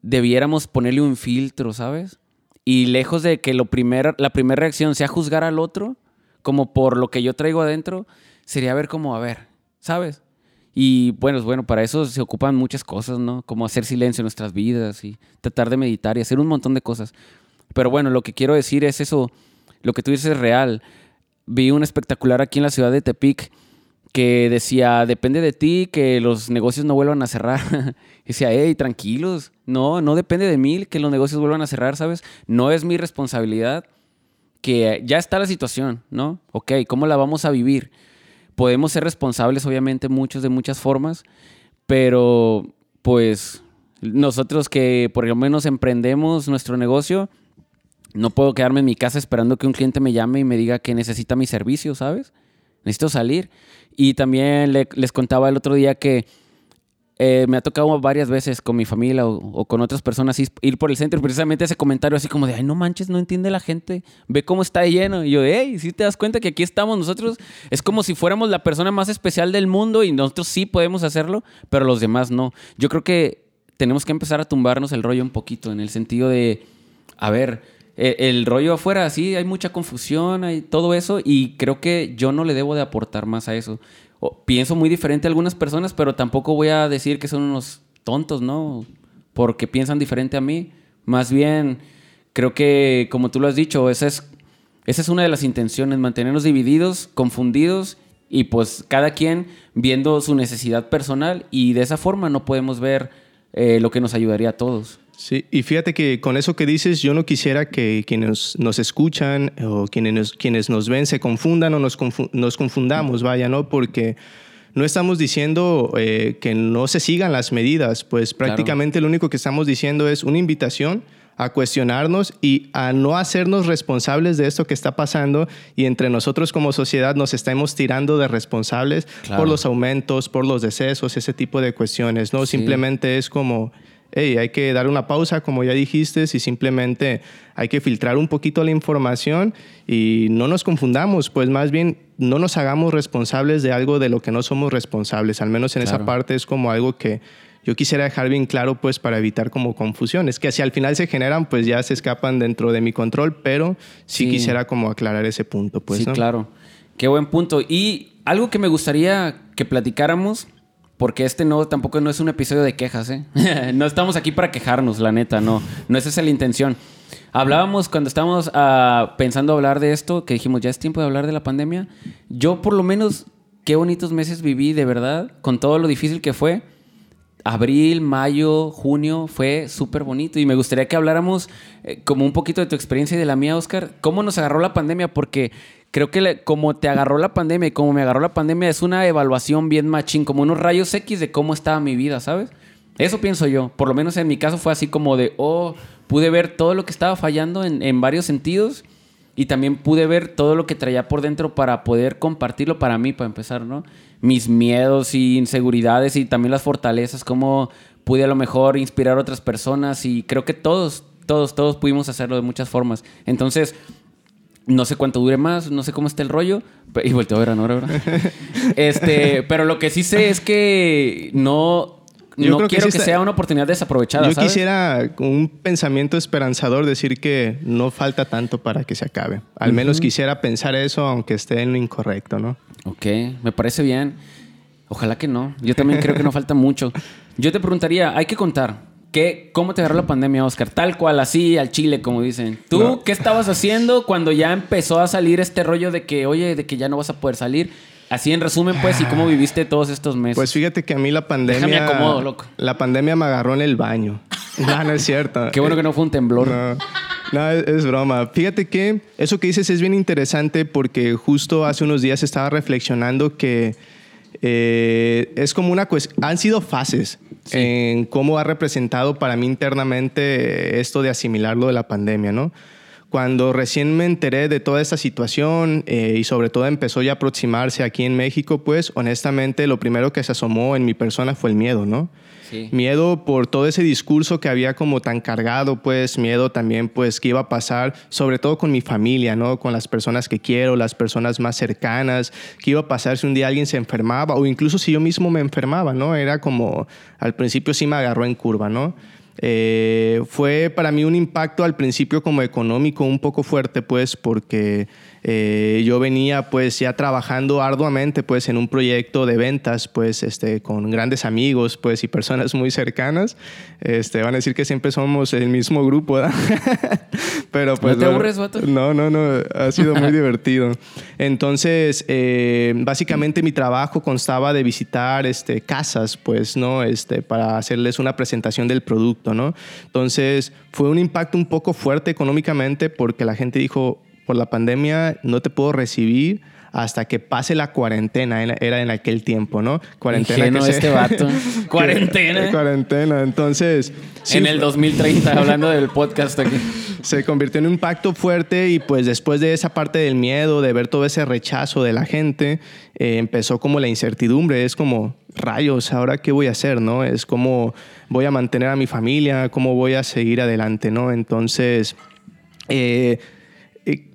debiéramos 0.03 0.67
ponerle 0.67 1.01
un 1.01 1.17
filtro, 1.17 1.73
¿sabes? 1.73 2.19
Y 2.63 2.85
lejos 2.87 3.23
de 3.23 3.41
que 3.41 3.55
lo 3.55 3.71
primer, 3.71 4.17
la 4.19 4.29
primera 4.35 4.61
reacción 4.61 4.95
sea 4.95 5.09
juzgar 5.09 5.45
al 5.45 5.59
otro, 5.59 5.97
como 6.43 6.73
por 6.73 6.97
lo 6.97 7.09
que 7.09 7.23
yo 7.23 7.35
traigo 7.35 7.63
adentro, 7.63 8.07
sería 8.45 8.75
ver 8.75 8.89
como, 8.89 9.17
a 9.17 9.21
ver, 9.21 9.47
¿sabes? 9.81 10.23
Y 10.75 11.13
bueno, 11.13 11.43
bueno, 11.43 11.65
para 11.65 11.83
eso 11.83 12.07
se 12.07 12.21
ocupan 12.21 12.55
muchas 12.55 12.83
cosas, 12.83 13.19
¿no? 13.19 13.43
Como 13.43 13.67
hacer 13.67 13.85
silencio 13.85 14.23
en 14.23 14.25
nuestras 14.25 14.53
vidas 14.53 15.05
y 15.05 15.19
tratar 15.41 15.71
de 15.71 15.77
meditar 15.77 16.17
y 16.17 16.23
hacer 16.23 16.41
un 16.41 16.47
montón 16.47 16.75
de 16.75 16.81
cosas. 16.81 17.13
Pero 17.75 17.91
bueno, 17.91 18.11
lo 18.11 18.23
que 18.23 18.33
quiero 18.33 18.55
decir 18.55 18.85
es 18.85 19.01
eso, 19.01 19.31
lo 19.83 19.93
que 19.93 20.03
tú 20.03 20.11
dices 20.11 20.33
es 20.33 20.39
real. 20.39 20.83
Vi 21.47 21.71
un 21.71 21.83
espectacular 21.83 22.41
aquí 22.41 22.59
en 22.59 22.65
la 22.65 22.71
ciudad 22.71 22.91
de 22.91 23.03
Tepic 23.03 23.51
que 24.13 24.49
decía, 24.51 25.07
depende 25.07 25.41
de 25.41 25.53
ti 25.53 25.89
que 25.91 26.21
los 26.21 26.51
negocios 26.51 26.85
no 26.87 26.95
vuelvan 26.95 27.23
a 27.23 27.27
cerrar. 27.27 27.61
y 28.25 28.29
decía, 28.29 28.53
hey, 28.53 28.75
tranquilos, 28.75 29.53
no, 29.67 30.01
no 30.01 30.15
depende 30.15 30.47
de 30.47 30.59
mí 30.59 30.87
que 30.87 31.01
los 31.01 31.11
negocios 31.11 31.41
vuelvan 31.41 31.63
a 31.63 31.67
cerrar, 31.67 31.97
¿sabes? 31.97 32.23
No 32.47 32.71
es 32.71 32.85
mi 32.85 32.97
responsabilidad 32.97 33.85
que 34.63 35.03
ya 35.05 35.19
está 35.19 35.39
la 35.39 35.47
situación, 35.47 36.03
¿no? 36.11 36.39
Ok, 36.53 36.73
¿cómo 36.89 37.07
la 37.07 37.17
vamos 37.17 37.45
a 37.45 37.51
vivir? 37.51 37.91
Podemos 38.55 38.93
ser 38.93 39.05
responsables, 39.05 39.67
obviamente, 39.67 40.09
muchos 40.09 40.43
de 40.43 40.49
muchas 40.49 40.79
formas, 40.81 41.25
pero 41.87 42.67
pues 43.03 43.63
nosotros 44.01 44.69
que 44.69 45.11
por 45.13 45.27
lo 45.27 45.37
menos 45.37 45.67
emprendemos 45.67 46.49
nuestro 46.49 46.77
negocio, 46.77 47.29
no 48.15 48.31
puedo 48.31 48.55
quedarme 48.55 48.81
en 48.81 48.87
mi 48.87 48.95
casa 48.95 49.19
esperando 49.19 49.57
que 49.57 49.67
un 49.67 49.73
cliente 49.73 50.01
me 50.01 50.13
llame 50.13 50.41
y 50.41 50.45
me 50.45 50.57
diga 50.57 50.79
que 50.79 50.95
necesita 50.95 51.35
mi 51.35 51.47
servicio, 51.47 51.95
¿sabes? 51.95 52.33
Necesito 52.85 53.09
salir. 53.09 53.51
Y 53.97 54.15
también 54.15 54.73
le- 54.73 54.89
les 54.95 55.13
contaba 55.13 55.49
el 55.49 55.57
otro 55.57 55.75
día 55.75 55.95
que 55.95 56.27
eh, 57.25 57.47
me 57.47 57.57
ha 57.57 57.61
tocado 57.61 58.01
varias 58.01 58.29
veces 58.29 58.61
con 58.61 58.75
mi 58.75 58.85
familia 58.85 59.25
o, 59.25 59.65
con 59.65 59.81
otras 59.81 60.03
personas 60.03 60.41
ir, 60.41 60.77
por 60.77 60.91
el 60.91 60.97
centro, 60.97 61.23
precisamente 61.23 61.65
ese 61.65 61.77
comentario 61.77 62.17
así 62.17 62.27
como 62.27 62.49
de, 62.49 62.55
ay, 62.55 62.65
no 62.65 62.75
manches, 62.75 63.09
no 63.09 63.17
entiende 63.17 63.49
la 63.49 63.61
gente, 63.61 64.03
ve 64.27 64.45
cómo 64.45 64.61
está 64.61 64.85
lleno. 64.87 65.25
Y 65.25 65.31
yo, 65.31 65.45
hey, 65.45 65.79
si 65.79 65.93
te 65.93 66.03
das 66.03 66.17
cuenta 66.17 66.41
que 66.41 66.49
aquí 66.49 66.65
estamos 66.65 66.99
nosotros, 66.99 67.37
es 67.71 67.81
como 67.81 68.03
si 68.03 68.17
fuéramos 68.17 68.51
la 68.51 68.65
persona 68.65 68.91
más 68.91 69.09
especial 69.09 69.53
del 69.53 69.69
mundo 69.69 70.03
y 70.03 70.11
nosotros 70.11 70.49
sí 70.49 70.67
podemos 70.67 71.05
hacerlo, 71.05 71.45
pero 71.71 71.85
los 71.85 72.01
demás 72.01 72.33
no. 72.33 72.53
Yo 72.77 72.89
creo 72.89 73.05
que 73.05 73.45
tenemos 73.77 74.05
que 74.05 74.11
empezar 74.11 74.41
a 74.41 74.45
tumbarnos 74.45 74.91
el 74.91 75.05
rollo 75.05 75.23
un 75.23 75.31
poquito, 75.31 75.71
en 75.71 75.79
el 75.79 75.91
sentido 75.91 76.29
de, 76.29 76.67
a 77.19 77.31
ver, 77.31 77.63
eh, 77.97 78.17
el 78.19 78.47
rollo 78.47 78.73
afuera, 78.75 79.09
sí, 79.11 79.37
hay 79.37 79.45
mucha 79.45 79.69
confusión, 79.69 80.43
hay 80.43 80.61
todo 80.61 80.93
eso, 80.93 81.21
y 81.23 81.57
creo 81.57 81.81
que 81.81 82.15
yo 82.17 82.33
no 82.33 82.43
le 82.43 82.55
debo 82.55 82.75
de 82.75 82.81
aportar 82.81 83.27
más 83.27 83.47
a 83.47 83.55
eso. 83.55 83.79
Pienso 84.45 84.77
muy 84.77 84.89
diferente 84.89 85.27
a 85.27 85.31
algunas 85.31 85.55
personas, 85.55 85.93
pero 85.93 86.15
tampoco 86.15 86.55
voy 86.55 86.69
a 86.69 86.89
decir 86.89 87.19
que 87.19 87.29
son 87.29 87.43
unos 87.43 87.83
tontos, 88.05 88.41
¿no? 88.41 88.85
Porque 89.33 89.67
piensan 89.67 89.99
diferente 89.99 90.37
a 90.37 90.41
mí. 90.41 90.73
Más 91.05 91.33
bien, 91.33 91.79
creo 92.33 92.55
que, 92.55 93.09
como 93.11 93.31
tú 93.31 93.41
lo 93.41 93.49
has 93.49 93.57
dicho, 93.57 93.91
esa 93.91 94.07
es, 94.07 94.31
esa 94.87 95.03
es 95.03 95.09
una 95.09 95.23
de 95.23 95.29
las 95.29 95.43
intenciones, 95.43 95.99
mantenernos 95.99 96.45
divididos, 96.45 97.09
confundidos 97.15 97.99
y 98.29 98.45
pues 98.45 98.85
cada 98.89 99.11
quien 99.11 99.49
viendo 99.75 100.21
su 100.21 100.35
necesidad 100.35 100.89
personal 100.89 101.47
y 101.51 101.75
de 101.75 101.83
esa 101.83 101.97
forma 101.97 102.31
no 102.31 102.45
podemos 102.45 102.81
ver 102.81 103.11
eh, 103.53 103.79
lo 103.81 103.91
que 103.91 104.01
nos 104.01 104.15
ayudaría 104.15 104.51
a 104.51 104.57
todos. 104.57 105.01
Sí, 105.23 105.45
y 105.53 105.63
fíjate 105.63 105.95
que 105.95 106.21
con 106.21 106.37
eso 106.37 106.57
que 106.57 106.67
dices, 106.67 107.01
yo 107.01 107.15
no 107.15 107.25
quisiera 107.25 107.69
que 107.69 108.03
quienes 108.05 108.59
nos 108.59 108.81
escuchan 108.81 109.53
o 109.63 109.87
quienes 109.87 110.13
nos, 110.13 110.33
quienes 110.33 110.69
nos 110.69 110.89
ven 110.89 111.07
se 111.07 111.21
confundan 111.21 111.73
o 111.75 111.79
nos, 111.79 111.97
nos 112.33 112.57
confundamos, 112.57 113.23
vaya, 113.23 113.49
¿no? 113.49 113.69
Porque 113.69 114.17
no 114.75 114.85
estamos 114.85 115.19
diciendo 115.19 115.93
eh, 115.97 116.39
que 116.41 116.57
no 116.57 116.89
se 116.89 116.99
sigan 116.99 117.31
las 117.31 117.53
medidas, 117.53 118.03
pues 118.03 118.35
prácticamente 118.35 119.01
lo 119.01 119.07
único 119.07 119.31
que 119.31 119.37
estamos 119.37 119.69
diciendo 119.69 120.09
es 120.09 120.25
una 120.25 120.39
invitación 120.39 121.05
a 121.37 121.51
cuestionarnos 121.53 122.35
y 122.41 122.71
a 122.73 122.93
no 122.93 123.17
hacernos 123.17 123.67
responsables 123.67 124.39
de 124.39 124.49
esto 124.49 124.67
que 124.67 124.75
está 124.75 124.97
pasando 124.97 125.47
y 125.77 125.85
entre 125.85 126.11
nosotros 126.11 126.53
como 126.53 126.73
sociedad 126.73 127.15
nos 127.15 127.33
estamos 127.33 127.77
tirando 127.77 128.19
de 128.19 128.27
responsables 128.27 129.07
por 129.29 129.47
los 129.47 129.67
aumentos, 129.67 130.29
por 130.29 130.45
los 130.45 130.63
decesos, 130.63 131.17
ese 131.17 131.33
tipo 131.33 131.61
de 131.61 131.75
cuestiones, 131.75 132.33
¿no? 132.33 132.45
Simplemente 132.45 133.19
es 133.19 133.31
como 133.31 133.71
hey, 134.13 134.37
hay 134.37 134.51
que 134.51 134.73
dar 134.73 134.87
una 134.87 135.07
pausa, 135.07 135.41
como 135.41 135.65
ya 135.65 135.73
dijiste, 135.73 136.23
y 136.23 136.27
simplemente 136.39 137.23
hay 137.55 137.69
que 137.69 137.81
filtrar 137.81 138.17
un 138.17 138.29
poquito 138.29 138.65
la 138.65 138.71
información 138.71 139.55
y 139.87 140.29
no 140.31 140.49
nos 140.49 140.65
confundamos, 140.65 141.31
pues 141.31 141.49
más 141.49 141.71
bien 141.71 141.99
no 142.19 142.39
nos 142.39 142.57
hagamos 142.57 142.95
responsables 142.95 143.63
de 143.63 143.73
algo 143.73 143.99
de 143.99 144.09
lo 144.09 144.21
que 144.21 144.31
no 144.31 144.43
somos 144.43 144.73
responsables. 144.73 145.41
Al 145.41 145.51
menos 145.51 145.77
en 145.77 145.83
esa 145.83 146.05
parte 146.05 146.35
es 146.35 146.47
como 146.47 146.71
algo 146.71 146.97
que 146.97 147.21
yo 147.65 147.77
quisiera 147.77 148.05
dejar 148.05 148.29
bien 148.29 148.47
claro, 148.47 148.81
pues 148.81 148.99
para 148.99 149.19
evitar 149.19 149.51
como 149.51 149.75
confusiones, 149.75 150.39
que 150.39 150.51
si 150.51 150.63
al 150.63 150.73
final 150.73 150.97
se 150.97 151.07
generan, 151.07 151.49
pues 151.49 151.65
ya 151.65 151.83
se 151.83 151.95
escapan 151.95 152.39
dentro 152.39 152.73
de 152.73 152.81
mi 152.81 152.93
control, 152.93 153.37
pero 153.43 153.77
sí, 154.07 154.29
quisiera 154.29 154.67
como 154.67 154.91
aclarar 154.91 155.25
ese 155.27 155.45
punto, 155.45 155.81
pues. 155.81 156.01
Sí, 156.01 156.07
claro. 156.07 156.49
Qué 156.97 157.09
buen 157.09 157.27
punto. 157.27 157.61
Y 157.61 158.15
algo 158.25 158.51
que 158.51 158.59
me 158.59 158.69
gustaría 158.69 159.43
que 159.57 159.65
platicáramos 159.65 160.49
porque 161.03 161.25
este 161.25 161.45
no 161.45 161.67
tampoco 161.67 162.01
no 162.01 162.11
es 162.11 162.21
un 162.21 162.29
episodio 162.29 162.63
de 162.63 162.77
quejas, 162.77 163.11
¿eh? 163.11 163.25
no 163.75 163.87
estamos 163.87 164.15
aquí 164.15 164.31
para 164.31 164.53
quejarnos, 164.53 165.01
la 165.01 165.11
neta, 165.11 165.41
no. 165.41 165.61
No 165.89 165.99
esa 165.99 166.09
es 166.09 166.17
la 166.17 166.31
intención. 166.31 166.77
Hablábamos 167.33 167.89
cuando 167.89 168.07
estábamos 168.07 168.47
uh, 168.47 169.17
pensando 169.19 169.53
hablar 169.53 169.81
de 169.81 169.91
esto, 169.91 170.25
que 170.25 170.35
dijimos, 170.35 170.61
ya 170.61 170.71
es 170.71 170.79
tiempo 170.79 171.01
de 171.01 171.07
hablar 171.07 171.27
de 171.27 171.33
la 171.33 171.43
pandemia. 171.43 171.89
Yo 172.29 172.63
por 172.63 172.73
lo 172.73 172.85
menos, 172.85 173.27
qué 173.65 173.75
bonitos 173.75 174.13
meses 174.13 174.43
viví, 174.43 174.75
de 174.75 174.85
verdad, 174.85 175.33
con 175.41 175.59
todo 175.59 175.81
lo 175.81 175.89
difícil 175.89 176.21
que 176.21 176.35
fue. 176.35 176.63
Abril, 177.43 178.01
mayo, 178.01 178.71
junio 178.71 179.27
fue 179.27 179.67
súper 179.69 180.05
bonito 180.05 180.39
y 180.39 180.47
me 180.47 180.55
gustaría 180.55 180.87
que 180.87 180.95
habláramos 180.95 181.51
eh, 181.83 182.01
como 182.05 182.25
un 182.25 182.33
poquito 182.33 182.61
de 182.61 182.69
tu 182.69 182.77
experiencia 182.77 183.17
y 183.17 183.19
de 183.19 183.27
la 183.27 183.35
mía, 183.35 183.57
Oscar. 183.57 183.97
¿Cómo 184.01 184.23
nos 184.23 184.39
agarró 184.39 184.61
la 184.61 184.73
pandemia? 184.73 185.13
Porque 185.13 185.51
creo 185.93 186.11
que 186.11 186.43
como 186.43 186.75
te 186.75 186.89
agarró 186.89 187.19
la 187.19 187.35
pandemia 187.35 187.69
y 187.69 187.71
como 187.71 187.93
me 187.93 188.03
agarró 188.03 188.19
la 188.19 188.35
pandemia 188.35 188.69
es 188.69 188.83
una 188.83 189.07
evaluación 189.07 189.69
bien 189.69 189.87
machín, 189.87 190.25
como 190.25 190.43
unos 190.43 190.59
rayos 190.59 190.93
X 190.93 191.21
de 191.21 191.31
cómo 191.31 191.55
estaba 191.55 191.79
mi 191.79 191.95
vida, 191.95 192.19
¿sabes? 192.19 192.51
Eso 192.99 193.21
pienso 193.21 193.47
yo. 193.47 193.71
Por 193.77 193.89
lo 193.89 193.95
menos 193.95 194.17
en 194.17 194.27
mi 194.27 194.39
caso 194.39 194.59
fue 194.59 194.73
así 194.73 194.89
como 194.89 195.17
de, 195.17 195.35
oh, 195.37 195.75
pude 196.07 196.31
ver 196.31 196.57
todo 196.57 196.75
lo 196.75 196.85
que 196.85 196.91
estaba 196.91 197.15
fallando 197.15 197.63
en, 197.65 198.01
varios 198.01 198.25
sentidos 198.25 198.85
y 199.37 199.47
también 199.47 199.77
pude 199.77 200.07
ver 200.07 200.29
todo 200.29 200.57
lo 200.57 200.67
que 200.67 200.75
traía 200.75 201.09
por 201.09 201.21
dentro 201.21 201.55
para 201.55 201.85
poder 201.85 202.19
compartirlo 202.19 202.79
para 202.79 202.99
mí, 202.99 203.13
para 203.13 203.27
empezar, 203.27 203.63
¿no? 203.63 203.85
Mis 204.23 204.49
miedos 204.49 205.15
y 205.15 205.37
inseguridades 205.37 206.17
y 206.17 206.25
también 206.25 206.53
las 206.53 206.63
fortalezas, 206.63 207.23
cómo 207.23 207.71
pude 208.05 208.25
a 208.25 208.29
lo 208.29 208.35
mejor 208.35 208.79
inspirar 208.79 209.19
a 209.19 209.21
otras 209.21 209.41
personas 209.43 210.07
y 210.07 210.23
creo 210.23 210.45
que 210.45 210.55
todos, 210.55 211.05
todos, 211.27 211.55
todos 211.55 211.77
pudimos 211.77 212.09
hacerlo 212.09 212.37
de 212.37 212.43
muchas 212.43 212.69
formas. 212.69 213.05
Entonces, 213.27 213.75
no 214.67 214.85
sé 214.85 214.97
cuánto 214.97 215.21
dure 215.21 215.37
más, 215.37 215.71
no 215.71 215.83
sé 215.83 215.93
cómo 215.93 216.07
está 216.07 216.23
el 216.23 216.29
rollo. 216.29 216.63
Y 217.03 217.13
vuelto 217.13 217.37
a 217.37 217.39
ver 217.39 217.51
a 217.51 217.55
Nora, 217.55 217.77
¿verdad? 217.77 218.01
este, 218.77 219.43
pero 219.45 219.65
lo 219.65 219.79
que 219.79 219.91
sí 219.91 220.03
sé 220.03 220.29
es 220.29 220.41
que 220.41 221.31
no. 221.33 222.05
no 222.37 222.69
quiero 222.69 222.89
que, 222.89 222.93
sea 222.93 223.21
una 223.21 223.31
oportunidad 223.33 223.67
desaprovechada. 223.67 224.29
Yo 224.29 224.41
quisiera, 224.41 225.13
con 225.15 225.29
un 225.29 225.49
pensamiento 225.49 226.17
esperanzador, 226.17 226.87
decir 226.87 227.19
que 227.21 227.59
no 227.63 227.91
falta 227.91 228.27
tanto 228.27 228.59
para 228.59 228.85
que 228.85 228.95
se 228.95 229.07
acabe. 229.07 229.41
Al 229.57 229.73
menos 229.73 230.01
quisiera 230.01 230.41
pensar 230.41 230.75
eso, 230.75 231.07
aunque 231.07 231.35
esté 231.35 231.63
en 231.63 231.73
lo 231.73 231.79
incorrecto, 231.79 232.39
¿no? 232.39 232.57
Ok, 232.85 233.07
me 233.43 233.53
parece 233.53 233.83
bien. 233.83 234.17
Ojalá 234.89 235.17
que 235.17 235.27
no. 235.27 235.55
Yo 235.63 235.75
también 235.75 236.01
creo 236.01 236.15
que 236.15 236.23
no 236.23 236.33
falta 236.33 236.53
mucho. 236.53 236.93
Yo 237.39 237.51
te 237.51 237.59
preguntaría, 237.61 238.15
hay 238.15 238.27
que 238.27 238.37
contar. 238.37 238.92
¿Qué, 239.13 239.51
¿Cómo 239.53 239.75
te 239.75 239.83
agarró 239.83 239.97
la 239.97 240.07
pandemia, 240.07 240.43
Oscar? 240.43 240.71
Tal 240.71 240.97
cual, 240.97 241.21
así, 241.21 241.59
al 241.59 241.71
chile, 241.71 242.01
como 242.01 242.23
dicen. 242.23 242.59
¿Tú 242.71 243.03
qué 243.05 243.13
estabas 243.13 243.47
haciendo 243.49 244.07
cuando 244.07 244.33
ya 244.33 244.55
empezó 244.55 245.01
a 245.01 245.07
salir 245.07 245.39
este 245.39 245.63
rollo 245.63 245.91
de 245.91 246.05
que, 246.05 246.25
oye, 246.25 246.57
de 246.57 246.65
que 246.65 246.79
ya 246.79 246.89
no 246.89 246.97
vas 246.97 247.11
a 247.11 247.21
poder 247.21 247.37
salir? 247.37 247.71
Así 248.09 248.33
en 248.33 248.41
resumen, 248.41 248.75
pues, 248.81 249.01
¿y 249.03 249.05
cómo 249.05 249.27
viviste 249.27 249.67
todos 249.67 249.91
estos 249.91 250.17
meses? 250.17 250.37
Pues 250.37 250.53
fíjate 250.53 250.83
que 250.83 250.95
a 250.95 250.99
mí 250.99 251.11
la 251.11 251.29
pandemia... 251.29 251.67
Déjame 251.67 251.93
acomodo, 251.93 252.23
loco. 252.23 252.47
La 252.57 252.79
pandemia 252.79 253.15
me 253.15 253.27
agarró 253.27 253.53
en 253.53 253.61
el 253.61 253.77
baño. 253.77 254.21
no, 254.59 254.83
no 254.83 254.93
es 254.93 255.05
cierto. 255.05 255.51
Qué 255.53 255.61
bueno 255.61 255.77
que 255.77 255.83
no 255.83 255.93
fue 255.93 256.05
un 256.05 256.11
temblor. 256.11 256.49
No, 257.33 257.51
es, 257.51 257.87
broma. 257.87 258.31
Fíjate 258.33 258.69
que 258.69 259.01
eso 259.19 259.39
que 259.39 259.47
dices 259.47 259.69
es 259.69 259.81
bien 259.81 259.95
interesante 259.95 260.65
porque 260.65 261.15
justo 261.15 261.67
hace 261.67 261.85
unos 261.85 262.03
días 262.03 262.23
estaba 262.23 262.51
reflexionando 262.51 263.37
que 263.37 263.77
eh, 264.41 265.33
es 265.37 265.55
como 265.55 265.73
una 265.73 265.87
cuestión... 265.87 266.25
Han 266.25 266.39
sido 266.39 266.61
fases 266.61 267.19
en 267.51 268.05
cómo 268.05 268.39
ha 268.39 268.45
representado 268.45 269.19
para 269.19 269.37
mí 269.37 269.47
internamente 269.47 270.81
esto 270.81 271.03
de 271.03 271.11
asimilar 271.11 271.57
lo 271.57 271.67
de 271.67 271.73
la 271.73 271.89
pandemia, 271.89 272.33
¿no? 272.33 272.53
Cuando 273.11 273.53
recién 273.53 273.95
me 273.95 274.07
enteré 274.07 274.49
de 274.49 274.59
toda 274.59 274.81
esta 274.81 274.97
situación 274.97 275.85
eh, 275.87 276.15
y 276.17 276.25
sobre 276.25 276.49
todo 276.49 276.67
empezó 276.67 277.03
ya 277.03 277.13
a 277.13 277.15
aproximarse 277.17 277.83
aquí 277.83 278.05
en 278.05 278.17
México, 278.17 278.65
pues 278.65 278.91
honestamente 278.95 279.67
lo 279.67 279.79
primero 279.79 280.15
que 280.15 280.23
se 280.23 280.33
asomó 280.33 280.77
en 280.77 280.87
mi 280.87 280.95
persona 280.95 281.35
fue 281.35 281.51
el 281.51 281.57
miedo, 281.57 281.85
¿no? 281.85 282.09
Miedo 282.71 283.25
por 283.25 283.47
todo 283.47 283.67
ese 283.67 283.83
discurso 283.83 284.41
que 284.41 284.49
había 284.49 284.75
como 284.75 285.01
tan 285.01 285.21
cargado, 285.21 285.83
pues 285.83 286.19
miedo 286.19 286.53
también 286.53 286.89
pues 286.89 287.21
qué 287.21 287.29
iba 287.29 287.41
a 287.41 287.49
pasar, 287.49 287.95
sobre 288.09 288.39
todo 288.39 288.59
con 288.59 288.71
mi 288.73 288.81
familia, 288.81 289.37
¿no? 289.37 289.59
Con 289.59 289.73
las 289.73 289.89
personas 289.89 290.29
que 290.29 290.39
quiero, 290.39 290.77
las 290.77 290.95
personas 290.95 291.41
más 291.41 291.57
cercanas, 291.57 292.33
qué 292.63 292.73
iba 292.73 292.81
a 292.81 292.89
pasar 292.89 293.19
si 293.19 293.27
un 293.27 293.35
día 293.35 293.49
alguien 293.49 293.67
se 293.67 293.77
enfermaba 293.77 294.35
o 294.35 294.47
incluso 294.47 294.79
si 294.79 294.93
yo 294.93 295.01
mismo 295.01 295.31
me 295.31 295.41
enfermaba, 295.41 295.95
¿no? 295.95 296.15
Era 296.15 296.41
como, 296.41 296.87
al 297.19 297.35
principio 297.35 297.75
sí 297.75 297.87
me 297.87 297.97
agarró 297.97 298.25
en 298.25 298.35
curva, 298.35 298.69
¿no? 298.69 298.95
Eh, 299.39 300.23
fue 300.29 300.73
para 300.75 300.93
mí 300.93 301.05
un 301.05 301.15
impacto 301.15 301.65
al 301.65 301.77
principio 301.77 302.23
como 302.23 302.43
económico 302.43 303.05
un 303.05 303.19
poco 303.19 303.43
fuerte, 303.43 303.83
pues, 303.83 304.17
porque 304.17 304.89
eh, 305.25 305.83
yo 305.85 306.01
venía 306.01 306.51
pues 306.51 306.81
ya 306.81 306.95
trabajando 306.95 307.63
arduamente 307.63 308.25
pues 308.25 308.49
en 308.49 308.57
un 308.57 308.67
proyecto 308.67 309.25
de 309.25 309.37
ventas 309.37 309.87
pues 309.87 310.25
este, 310.25 310.61
con 310.63 310.91
grandes 310.91 311.25
amigos 311.25 311.77
pues 311.77 312.03
y 312.03 312.09
personas 312.09 312.55
muy 312.55 312.73
cercanas. 312.73 313.37
Este, 313.81 314.23
van 314.23 314.35
a 314.35 314.39
decir 314.39 314.55
que 314.55 314.65
siempre 314.65 314.91
somos 314.91 315.33
el 315.33 315.49
mismo 315.49 315.87
grupo, 315.87 316.15
¿verdad? 316.15 316.35
Pero 317.53 317.77
pues... 317.77 317.97
¿No 317.97 318.01
te 318.01 318.07
aburres, 318.07 318.39
vato? 318.39 318.61
No, 318.63 318.95
no, 318.95 319.11
no, 319.11 319.43
ha 319.55 319.71
sido 319.71 319.95
muy 319.95 320.11
divertido. 320.13 320.73
Entonces, 321.19 322.05
eh, 322.09 322.73
básicamente 322.77 323.43
mi 323.43 323.53
trabajo 323.53 324.03
constaba 324.03 324.53
de 324.53 324.65
visitar 324.65 325.25
este, 325.27 325.61
casas 325.61 326.17
pues, 326.17 326.57
¿no? 326.57 326.83
Este, 326.83 327.23
para 327.23 327.59
hacerles 327.59 328.01
una 328.01 328.17
presentación 328.17 328.67
del 328.67 328.83
producto, 328.83 329.22
¿no? 329.33 329.55
Entonces, 329.87 330.53
fue 330.73 330.89
un 330.89 330.99
impacto 330.99 331.39
un 331.39 331.47
poco 331.47 331.73
fuerte 331.73 332.11
económicamente 332.11 332.91
porque 332.91 333.25
la 333.25 333.35
gente 333.35 333.59
dijo, 333.59 334.03
por 334.27 334.37
la 334.37 334.47
pandemia 334.47 335.19
no 335.23 335.41
te 335.41 335.51
puedo 335.51 335.73
recibir 335.73 336.43
hasta 336.73 337.05
que 337.05 337.19
pase 337.19 337.55
la 337.55 337.73
cuarentena, 337.73 338.43
era 338.43 338.81
en 338.81 338.91
aquel 338.91 339.23
tiempo, 339.23 339.61
¿no? 339.61 339.81
Cuarentena. 339.99 340.47
Ingenuo 340.47 340.67
este 340.67 340.89
vato. 340.89 341.29
cuarentena. 341.69 342.51
cuarentena. 342.51 343.21
Entonces. 343.21 343.93
en 344.33 344.47
el 344.47 344.59
2030, 344.59 345.33
hablando 345.39 345.69
del 345.69 345.91
podcast 345.91 346.41
aquí. 346.41 346.57
Se 347.03 347.25
convirtió 347.25 347.59
en 347.59 347.67
un 347.67 347.73
impacto 347.75 348.15
fuerte 348.15 348.71
y 348.71 348.79
pues 348.79 349.07
después 349.07 349.41
de 349.41 349.53
esa 349.53 349.75
parte 349.75 349.99
del 349.99 350.15
miedo, 350.15 350.63
de 350.63 350.73
ver 350.73 350.89
todo 350.89 351.05
ese 351.05 351.25
rechazo 351.25 351.83
de 351.83 351.93
la 351.93 352.07
gente, 352.07 352.61
eh, 352.99 353.19
empezó 353.19 353.59
como 353.59 353.79
la 353.79 353.89
incertidumbre. 353.89 354.65
Es 354.65 354.75
como, 354.75 355.15
rayos, 355.35 355.93
¿ahora 355.93 356.19
qué 356.19 356.33
voy 356.33 356.47
a 356.47 356.53
hacer, 356.53 356.81
no? 356.81 357.05
Es 357.05 357.27
como, 357.27 357.75
voy 358.09 358.25
a 358.25 358.31
mantener 358.31 358.69
a 358.69 358.77
mi 358.77 358.87
familia, 358.87 359.49
cómo 359.49 359.75
voy 359.75 359.95
a 359.95 360.03
seguir 360.03 360.41
adelante, 360.41 360.91
¿no? 360.91 361.13
Entonces. 361.13 361.97
Eh, 362.69 363.19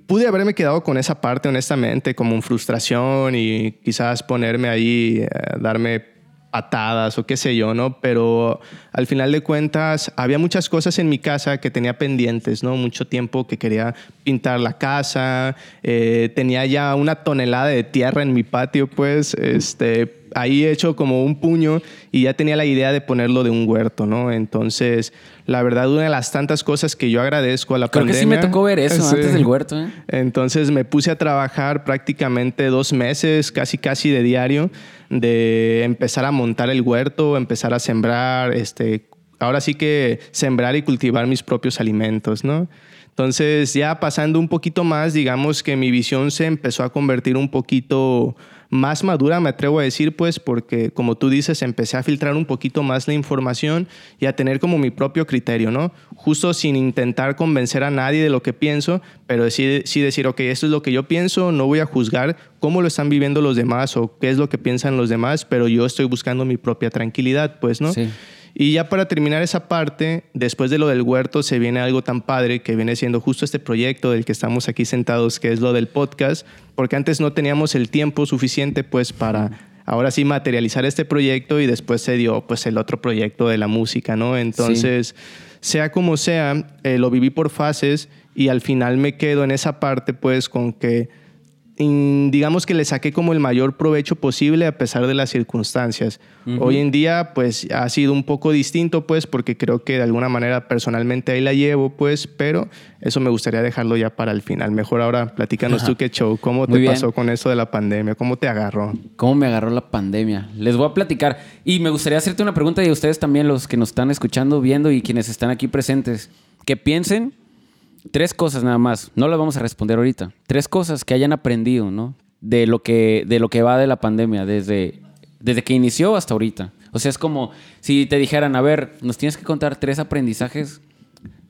pude 0.07 0.25
haberme 0.25 0.55
quedado 0.55 0.81
con 0.83 0.97
esa 0.97 1.21
parte, 1.21 1.49
honestamente, 1.49 2.15
como 2.15 2.33
en 2.33 2.41
frustración 2.41 3.35
y 3.35 3.73
quizás 3.83 4.23
ponerme 4.23 4.69
ahí, 4.69 5.19
eh, 5.21 5.27
darme 5.59 6.17
patadas 6.49 7.17
o 7.19 7.25
qué 7.25 7.35
sé 7.35 7.55
yo, 7.55 7.73
¿no? 7.73 7.99
Pero 7.99 8.61
al 8.93 9.05
final 9.05 9.31
de 9.31 9.41
cuentas 9.41 10.11
había 10.15 10.39
muchas 10.39 10.69
cosas 10.69 10.97
en 10.97 11.09
mi 11.09 11.19
casa 11.19 11.59
que 11.59 11.69
tenía 11.69 11.97
pendientes, 11.97 12.63
¿no? 12.63 12.75
Mucho 12.77 13.05
tiempo 13.05 13.45
que 13.45 13.57
quería 13.57 13.93
pintar 14.23 14.59
la 14.61 14.77
casa, 14.77 15.55
eh, 15.83 16.31
tenía 16.35 16.65
ya 16.65 16.95
una 16.95 17.15
tonelada 17.15 17.67
de 17.67 17.83
tierra 17.83 18.23
en 18.23 18.33
mi 18.33 18.43
patio, 18.43 18.87
pues, 18.87 19.33
este, 19.33 20.26
ahí 20.37 20.65
hecho 20.65 20.95
como 20.95 21.23
un 21.23 21.39
puño 21.39 21.81
y 22.11 22.23
ya 22.23 22.33
tenía 22.33 22.55
la 22.55 22.65
idea 22.65 22.91
de 22.91 23.01
ponerlo 23.01 23.43
de 23.43 23.49
un 23.49 23.67
huerto, 23.67 24.05
¿no? 24.05 24.31
Entonces, 24.31 25.11
la 25.45 25.63
verdad, 25.63 25.91
una 25.91 26.03
de 26.03 26.09
las 26.09 26.31
tantas 26.31 26.63
cosas 26.63 26.95
que 26.95 27.09
yo 27.09 27.21
agradezco 27.21 27.75
a 27.75 27.79
la 27.79 27.87
Creo 27.87 28.03
pandemia... 28.05 28.19
Creo 28.19 28.29
que 28.29 28.35
sí 28.35 28.41
me 28.41 28.47
tocó 28.47 28.63
ver 28.63 28.79
eso 28.79 29.07
antes 29.09 29.33
del 29.33 29.45
huerto, 29.45 29.79
¿eh? 29.79 29.89
Entonces 30.07 30.69
me 30.69 30.85
puse 30.85 31.09
a 31.09 31.17
trabajar 31.17 31.83
prácticamente 31.83 32.67
dos 32.67 32.93
meses, 32.93 33.51
casi 33.51 33.77
casi 33.77 34.09
de 34.09 34.21
diario, 34.21 34.69
de 35.09 35.83
empezar 35.83 36.25
a 36.25 36.31
montar 36.31 36.69
el 36.69 36.81
huerto, 36.81 37.35
empezar 37.35 37.73
a 37.73 37.79
sembrar, 37.79 38.53
este, 38.53 39.09
ahora 39.39 39.59
sí 39.59 39.73
que 39.73 40.19
sembrar 40.31 40.75
y 40.75 40.83
cultivar 40.83 41.25
mis 41.25 41.41
propios 41.41 41.79
alimentos, 41.79 42.43
¿no? 42.43 42.67
Entonces, 43.09 43.73
ya 43.73 43.99
pasando 43.99 44.37
un 44.37 44.47
poquito 44.47 44.83
más, 44.83 45.13
digamos 45.13 45.63
que 45.63 45.75
mi 45.75 45.89
visión 45.89 46.29
se 46.29 46.45
empezó 46.45 46.83
a 46.83 46.91
convertir 46.91 47.35
un 47.35 47.49
poquito 47.49 48.35
más 48.69 49.03
madura, 49.03 49.39
me 49.39 49.49
atrevo 49.49 49.79
a 49.79 49.83
decir, 49.83 50.15
pues, 50.15 50.39
porque 50.39 50.91
como 50.91 51.15
tú 51.15 51.29
dices, 51.29 51.61
empecé 51.61 51.97
a 51.97 52.03
filtrar 52.03 52.35
un 52.35 52.45
poquito 52.45 52.83
más 52.83 53.07
la 53.07 53.13
información 53.13 53.87
y 54.19 54.25
a 54.25 54.35
tener 54.35 54.59
como 54.59 54.77
mi 54.77 54.89
propio 54.89 55.25
criterio, 55.25 55.71
¿no? 55.71 55.93
Justo 56.15 56.53
sin 56.53 56.75
intentar 56.75 57.35
convencer 57.35 57.83
a 57.83 57.91
nadie 57.91 58.21
de 58.21 58.29
lo 58.29 58.43
que 58.43 58.53
pienso, 58.53 59.01
pero 59.25 59.49
sí, 59.49 59.81
sí 59.85 60.01
decir, 60.01 60.27
ok, 60.27 60.39
esto 60.41 60.65
es 60.65 60.71
lo 60.71 60.81
que 60.81 60.91
yo 60.91 61.07
pienso, 61.07 61.51
no 61.51 61.65
voy 61.65 61.79
a 61.79 61.85
juzgar 61.85 62.37
cómo 62.59 62.81
lo 62.81 62.87
están 62.87 63.09
viviendo 63.09 63.41
los 63.41 63.55
demás 63.55 63.95
o 63.97 64.17
qué 64.19 64.29
es 64.29 64.37
lo 64.37 64.49
que 64.49 64.57
piensan 64.57 64.97
los 64.97 65.09
demás, 65.09 65.45
pero 65.45 65.67
yo 65.67 65.85
estoy 65.85 66.05
buscando 66.05 66.45
mi 66.45 66.57
propia 66.57 66.89
tranquilidad, 66.89 67.59
pues, 67.59 67.81
¿no? 67.81 67.93
Sí. 67.93 68.09
Y 68.53 68.73
ya 68.73 68.89
para 68.89 69.07
terminar 69.07 69.41
esa 69.41 69.67
parte, 69.67 70.23
después 70.33 70.71
de 70.71 70.77
lo 70.77 70.87
del 70.87 71.01
huerto, 71.01 71.43
se 71.43 71.59
viene 71.59 71.79
algo 71.79 72.01
tan 72.01 72.21
padre 72.21 72.61
que 72.61 72.75
viene 72.75 72.95
siendo 72.95 73.21
justo 73.21 73.45
este 73.45 73.59
proyecto 73.59 74.11
del 74.11 74.25
que 74.25 74.31
estamos 74.31 74.67
aquí 74.67 74.85
sentados, 74.85 75.39
que 75.39 75.51
es 75.51 75.59
lo 75.59 75.73
del 75.73 75.87
podcast, 75.87 76.45
porque 76.75 76.95
antes 76.95 77.19
no 77.19 77.33
teníamos 77.33 77.75
el 77.75 77.89
tiempo 77.89 78.25
suficiente 78.25 78.83
pues 78.83 79.13
para 79.13 79.51
ahora 79.85 80.11
sí 80.11 80.25
materializar 80.25 80.85
este 80.85 81.05
proyecto 81.05 81.59
y 81.59 81.65
después 81.65 82.01
se 82.01 82.17
dio 82.17 82.45
pues 82.45 82.65
el 82.65 82.77
otro 82.77 83.01
proyecto 83.01 83.47
de 83.47 83.57
la 83.57 83.67
música, 83.67 84.15
¿no? 84.15 84.37
Entonces, 84.37 85.15
sea 85.61 85.91
como 85.91 86.17
sea, 86.17 86.67
eh, 86.83 86.97
lo 86.97 87.09
viví 87.09 87.29
por 87.29 87.49
fases 87.49 88.09
y 88.35 88.49
al 88.49 88.61
final 88.61 88.97
me 88.97 89.17
quedo 89.17 89.43
en 89.43 89.51
esa 89.51 89.79
parte 89.79 90.13
pues 90.13 90.49
con 90.49 90.73
que 90.73 91.09
digamos 91.77 92.65
que 92.65 92.73
le 92.73 92.85
saqué 92.85 93.13
como 93.13 93.33
el 93.33 93.39
mayor 93.39 93.77
provecho 93.77 94.15
posible 94.15 94.65
a 94.65 94.77
pesar 94.77 95.05
de 95.05 95.13
las 95.13 95.29
circunstancias. 95.29 96.19
Hoy 96.59 96.77
en 96.77 96.91
día 96.91 97.33
pues 97.35 97.67
ha 97.71 97.87
sido 97.89 98.13
un 98.13 98.23
poco 98.23 98.51
distinto 98.51 99.05
pues 99.05 99.27
porque 99.27 99.57
creo 99.57 99.83
que 99.83 99.97
de 99.97 100.03
alguna 100.03 100.29
manera 100.29 100.67
personalmente 100.67 101.33
ahí 101.33 101.41
la 101.41 101.53
llevo 101.53 101.89
pues, 101.89 102.25
pero 102.25 102.69
eso 103.01 103.19
me 103.19 103.29
gustaría 103.29 103.61
dejarlo 103.61 103.95
ya 103.97 104.15
para 104.15 104.31
el 104.31 104.41
final. 104.41 104.71
Mejor 104.71 105.01
ahora 105.01 105.35
platícanos 105.35 105.83
tú 105.85 105.95
qué 105.97 106.09
show, 106.09 106.37
cómo 106.37 106.65
te 106.65 106.77
bien. 106.77 106.93
pasó 106.93 107.11
con 107.11 107.29
eso 107.29 107.49
de 107.49 107.55
la 107.55 107.69
pandemia, 107.69 108.15
cómo 108.15 108.37
te 108.37 108.47
agarró. 108.47 108.93
¿Cómo 109.15 109.35
me 109.35 109.47
agarró 109.47 109.69
la 109.69 109.91
pandemia? 109.91 110.49
Les 110.55 110.75
voy 110.77 110.87
a 110.87 110.93
platicar. 110.93 111.37
Y 111.63 111.79
me 111.79 111.89
gustaría 111.89 112.17
hacerte 112.17 112.41
una 112.41 112.53
pregunta 112.53 112.83
y 112.83 112.87
a 112.87 112.91
ustedes 112.91 113.19
también, 113.19 113.47
los 113.47 113.67
que 113.67 113.77
nos 113.77 113.89
están 113.89 114.09
escuchando, 114.09 114.61
viendo 114.61 114.89
y 114.91 115.01
quienes 115.01 115.29
están 115.29 115.49
aquí 115.51 115.67
presentes, 115.67 116.31
que 116.65 116.77
piensen 116.77 117.33
tres 118.11 118.33
cosas 118.33 118.63
nada 118.63 118.77
más. 118.77 119.11
No 119.15 119.27
las 119.27 119.39
vamos 119.39 119.57
a 119.57 119.59
responder 119.59 119.97
ahorita. 119.97 120.31
Tres 120.47 120.67
cosas 120.67 121.05
que 121.05 121.13
hayan 121.13 121.33
aprendido, 121.33 121.91
¿no? 121.91 122.15
De 122.41 122.67
lo 122.67 122.83
que, 122.83 123.23
de 123.27 123.39
lo 123.39 123.49
que 123.49 123.61
va 123.61 123.77
de 123.77 123.87
la 123.87 123.99
pandemia, 123.99 124.45
desde, 124.45 125.01
desde 125.39 125.63
que 125.63 125.73
inició 125.73 126.15
hasta 126.15 126.33
ahorita. 126.33 126.73
O 126.91 126.99
sea, 126.99 127.09
es 127.09 127.17
como 127.17 127.51
si 127.79 128.05
te 128.05 128.17
dijeran, 128.17 128.55
a 128.55 128.61
ver, 128.61 128.97
nos 129.01 129.17
tienes 129.17 129.37
que 129.37 129.43
contar 129.43 129.79
tres 129.79 129.99
aprendizajes. 129.99 130.81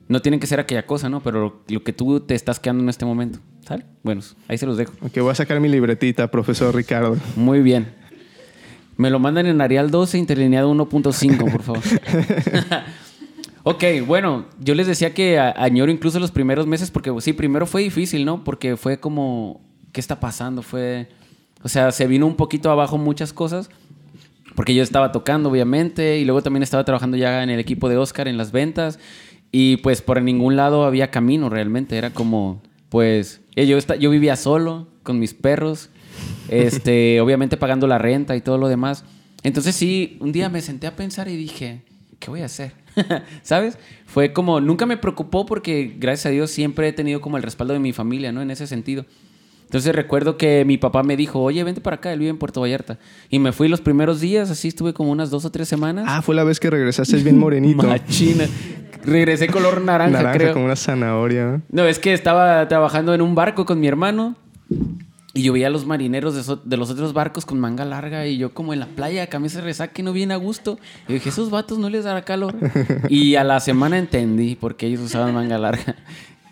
No 0.08 0.20
tienen 0.20 0.40
que 0.40 0.46
ser 0.46 0.58
aquella 0.58 0.86
cosa, 0.86 1.08
¿no? 1.08 1.20
Pero 1.20 1.40
lo, 1.40 1.62
lo 1.68 1.84
que 1.84 1.92
tú 1.92 2.20
te 2.20 2.34
estás 2.34 2.58
quedando 2.58 2.82
en 2.82 2.88
este 2.88 3.04
momento. 3.04 3.40
¿Sale? 3.66 3.84
Bueno, 4.02 4.22
ahí 4.48 4.56
se 4.56 4.64
los 4.64 4.78
dejo. 4.78 4.92
Ok, 5.02 5.18
voy 5.18 5.30
a 5.30 5.34
sacar 5.34 5.60
mi 5.60 5.68
libretita, 5.68 6.30
profesor 6.30 6.74
Ricardo. 6.74 7.18
Muy 7.36 7.60
bien. 7.60 7.88
Me 8.96 9.10
lo 9.10 9.18
mandan 9.18 9.46
en 9.46 9.60
Arial 9.60 9.90
12, 9.90 10.18
interlineado 10.18 10.72
1.5, 10.74 11.52
por 11.52 11.62
favor. 11.62 11.82
ok, 13.70 14.06
bueno, 14.06 14.46
yo 14.60 14.74
les 14.74 14.86
decía 14.86 15.14
que 15.14 15.38
añoro 15.38 15.90
incluso 15.92 16.18
los 16.20 16.30
primeros 16.30 16.66
meses 16.66 16.90
porque 16.90 17.12
sí, 17.20 17.32
primero 17.32 17.66
fue 17.66 17.82
difícil, 17.82 18.24
¿no? 18.24 18.44
Porque 18.44 18.76
fue 18.76 18.98
como, 19.00 19.60
¿qué 19.92 20.00
está 20.00 20.20
pasando? 20.20 20.62
Fue, 20.62 21.08
o 21.62 21.68
sea, 21.68 21.90
se 21.92 22.06
vino 22.06 22.26
un 22.26 22.36
poquito 22.36 22.70
abajo 22.70 22.98
muchas 22.98 23.32
cosas. 23.32 23.70
Porque 24.54 24.74
yo 24.74 24.82
estaba 24.82 25.12
tocando, 25.12 25.50
obviamente, 25.50 26.18
y 26.18 26.24
luego 26.24 26.42
también 26.42 26.64
estaba 26.64 26.84
trabajando 26.84 27.16
ya 27.16 27.44
en 27.44 27.50
el 27.50 27.60
equipo 27.60 27.88
de 27.88 27.96
Oscar 27.96 28.26
en 28.26 28.36
las 28.36 28.50
ventas. 28.50 28.98
Y 29.52 29.76
pues 29.78 30.02
por 30.02 30.20
ningún 30.20 30.56
lado 30.56 30.84
había 30.84 31.10
camino 31.12 31.48
realmente. 31.48 31.96
Era 31.96 32.10
como, 32.10 32.60
pues, 32.88 33.40
eh, 33.54 33.66
yo, 33.66 33.78
esta- 33.78 33.94
yo 33.94 34.10
vivía 34.10 34.34
solo 34.34 34.88
con 35.04 35.20
mis 35.20 35.32
perros, 35.32 35.90
este, 36.48 37.20
obviamente 37.20 37.56
pagando 37.56 37.86
la 37.86 37.98
renta 37.98 38.34
y 38.34 38.40
todo 38.40 38.58
lo 38.58 38.66
demás. 38.68 39.04
Entonces 39.44 39.76
sí, 39.76 40.16
un 40.20 40.32
día 40.32 40.48
me 40.48 40.60
senté 40.60 40.88
a 40.88 40.96
pensar 40.96 41.28
y 41.28 41.36
dije, 41.36 41.82
¿qué 42.18 42.28
voy 42.30 42.40
a 42.40 42.46
hacer? 42.46 42.72
¿Sabes? 43.42 43.78
Fue 44.06 44.32
como, 44.32 44.60
nunca 44.60 44.86
me 44.86 44.96
preocupó 44.96 45.46
porque 45.46 45.94
gracias 45.98 46.26
a 46.26 46.30
Dios 46.30 46.50
siempre 46.50 46.88
he 46.88 46.92
tenido 46.92 47.20
como 47.20 47.36
el 47.36 47.42
respaldo 47.42 47.74
de 47.74 47.80
mi 47.80 47.92
familia, 47.92 48.32
¿no? 48.32 48.42
En 48.42 48.50
ese 48.50 48.66
sentido. 48.66 49.04
Entonces 49.64 49.94
recuerdo 49.94 50.38
que 50.38 50.64
mi 50.64 50.78
papá 50.78 51.02
me 51.02 51.14
dijo, 51.14 51.42
oye, 51.42 51.62
vente 51.62 51.82
para 51.82 51.96
acá, 51.96 52.10
él 52.12 52.20
vive 52.20 52.30
en 52.30 52.38
Puerto 52.38 52.62
Vallarta. 52.62 52.98
Y 53.28 53.38
me 53.38 53.52
fui 53.52 53.68
los 53.68 53.82
primeros 53.82 54.18
días, 54.18 54.50
así 54.50 54.68
estuve 54.68 54.94
como 54.94 55.10
unas 55.10 55.28
dos 55.28 55.44
o 55.44 55.50
tres 55.50 55.68
semanas. 55.68 56.06
Ah, 56.08 56.22
fue 56.22 56.34
la 56.34 56.42
vez 56.42 56.58
que 56.58 56.70
regresaste 56.70 57.18
bien 57.18 57.38
morenito. 57.38 57.86
Machina. 57.86 58.46
Regresé 59.04 59.46
color 59.48 59.82
naranja, 59.82 60.10
Naranja 60.10 60.38
creo. 60.38 60.52
como 60.54 60.64
una 60.64 60.76
zanahoria. 60.76 61.60
No, 61.70 61.84
es 61.84 61.98
que 61.98 62.14
estaba 62.14 62.66
trabajando 62.68 63.14
en 63.14 63.20
un 63.20 63.34
barco 63.34 63.66
con 63.66 63.78
mi 63.78 63.86
hermano 63.88 64.36
y 65.38 65.42
yo 65.44 65.52
veía 65.52 65.68
a 65.68 65.70
los 65.70 65.86
marineros 65.86 66.34
de, 66.34 66.42
so- 66.42 66.56
de 66.64 66.76
los 66.76 66.90
otros 66.90 67.12
barcos 67.12 67.46
con 67.46 67.60
manga 67.60 67.84
larga 67.84 68.26
y 68.26 68.38
yo 68.38 68.52
como 68.52 68.72
en 68.72 68.80
la 68.80 68.86
playa, 68.86 69.26
camisa 69.28 69.60
resaque, 69.60 70.02
no 70.02 70.12
bien 70.12 70.32
a 70.32 70.36
gusto. 70.36 70.78
Y 71.06 71.12
dije, 71.14 71.28
esos 71.28 71.50
vatos 71.50 71.78
no 71.78 71.88
les 71.90 72.04
dará 72.04 72.24
calor. 72.24 72.54
y 73.08 73.36
a 73.36 73.44
la 73.44 73.60
semana 73.60 73.98
entendí 73.98 74.56
por 74.56 74.76
qué 74.76 74.86
ellos 74.86 75.00
usaban 75.00 75.32
manga 75.34 75.56
larga. 75.58 75.94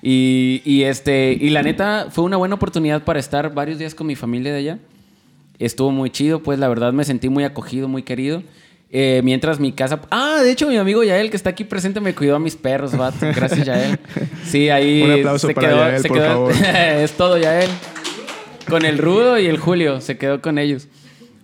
Y, 0.02 0.62
y 0.64 0.84
este, 0.84 1.36
y 1.40 1.50
la 1.50 1.62
neta 1.62 2.08
fue 2.10 2.22
una 2.22 2.36
buena 2.36 2.54
oportunidad 2.54 3.02
para 3.02 3.18
estar 3.18 3.52
varios 3.54 3.78
días 3.78 3.94
con 3.94 4.06
mi 4.06 4.14
familia 4.14 4.52
de 4.52 4.58
allá. 4.58 4.78
Estuvo 5.58 5.90
muy 5.90 6.10
chido, 6.10 6.42
pues 6.42 6.58
la 6.58 6.68
verdad 6.68 6.92
me 6.92 7.04
sentí 7.04 7.28
muy 7.28 7.42
acogido, 7.44 7.88
muy 7.88 8.02
querido. 8.04 8.42
Eh, 8.92 9.20
mientras 9.24 9.58
mi 9.58 9.72
casa... 9.72 10.00
Ah, 10.10 10.40
de 10.44 10.50
hecho 10.52 10.68
mi 10.68 10.76
amigo 10.76 11.02
Yael, 11.02 11.28
que 11.30 11.36
está 11.36 11.50
aquí 11.50 11.64
presente, 11.64 12.00
me 12.00 12.14
cuidó 12.14 12.36
a 12.36 12.38
mis 12.38 12.54
perros, 12.54 12.96
vato. 12.96 13.26
Gracias, 13.34 13.66
Yael. 13.66 13.98
Sí, 14.44 14.68
ahí... 14.68 15.02
Un 15.04 15.10
aplauso 15.12 15.48
se 15.48 15.54
para 15.54 15.68
quedó, 15.68 15.78
Yael, 15.78 16.02
se 16.02 16.08
por 16.08 16.16
quedó- 16.18 16.26
favor. 16.28 16.52
es 16.76 17.12
todo, 17.12 17.36
Yael. 17.38 17.70
Con 18.68 18.84
el 18.84 18.98
Rudo 18.98 19.38
y 19.38 19.46
el 19.46 19.58
Julio, 19.58 20.00
se 20.00 20.18
quedó 20.18 20.40
con 20.40 20.58
ellos. 20.58 20.88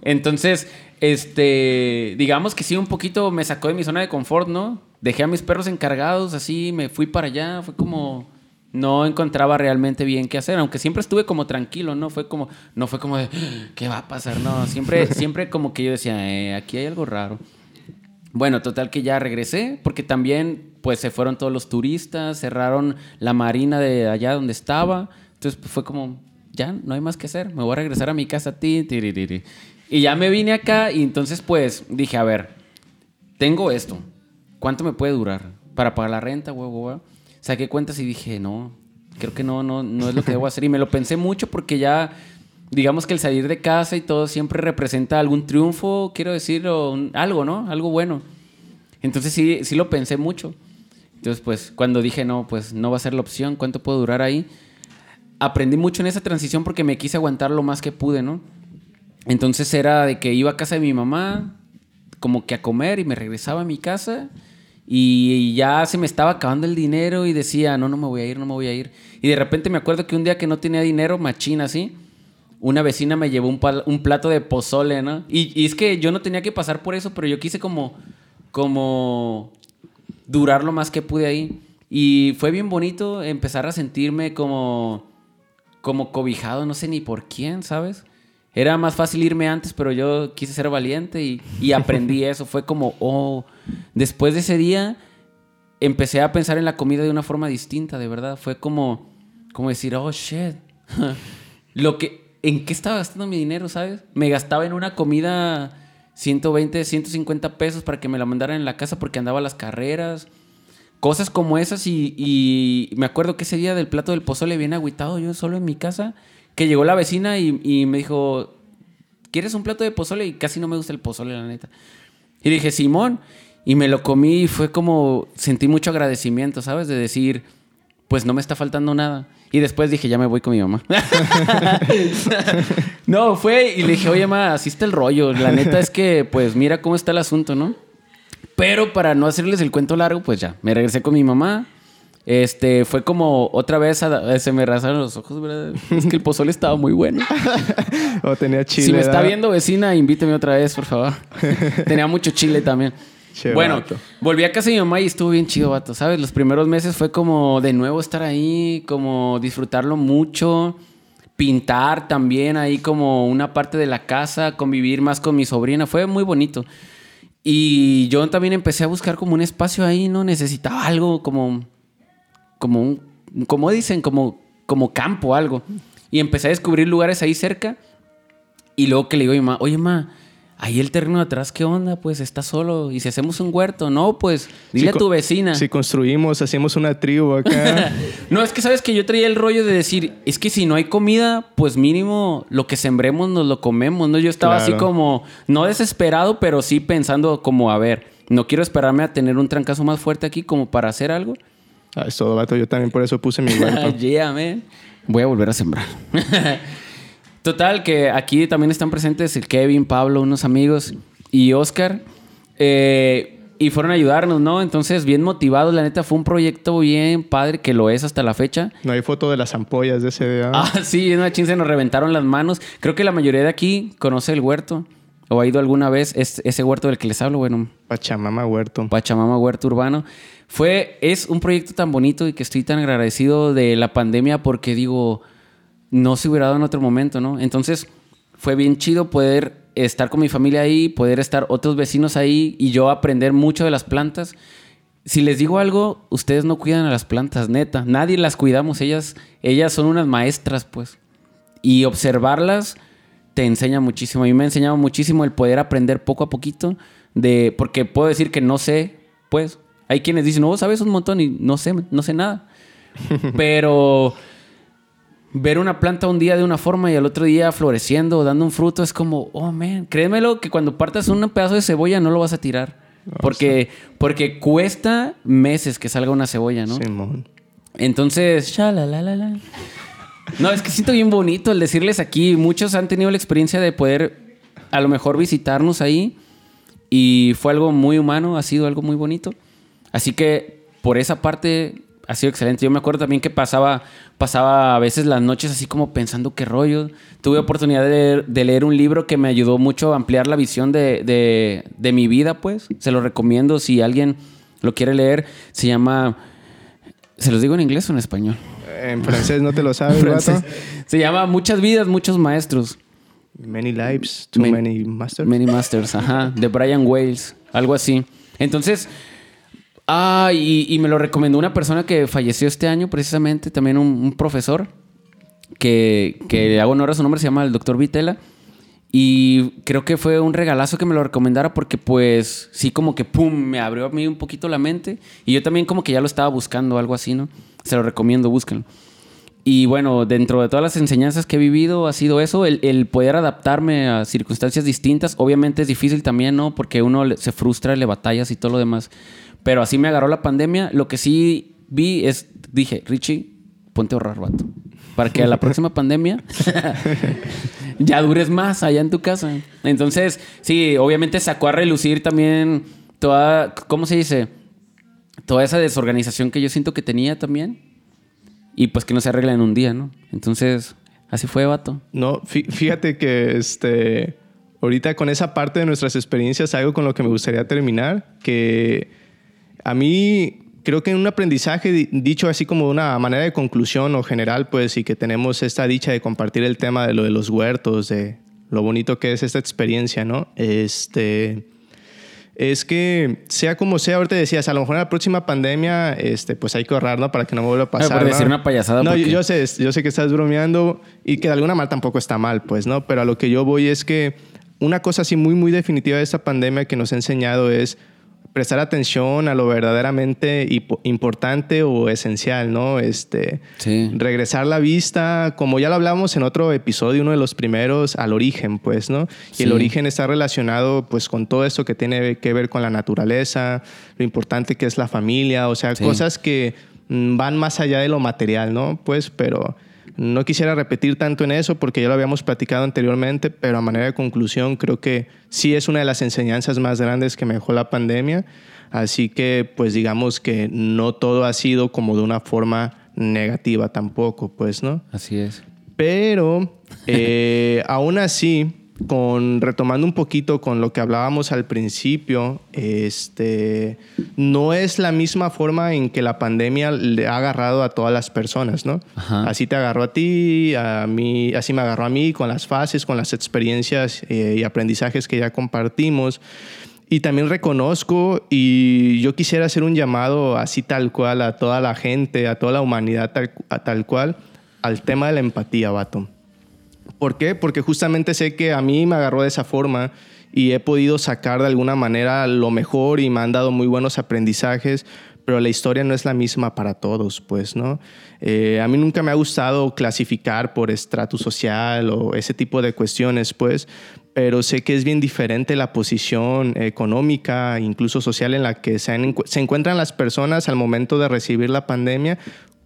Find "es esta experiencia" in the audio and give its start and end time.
389.12-390.04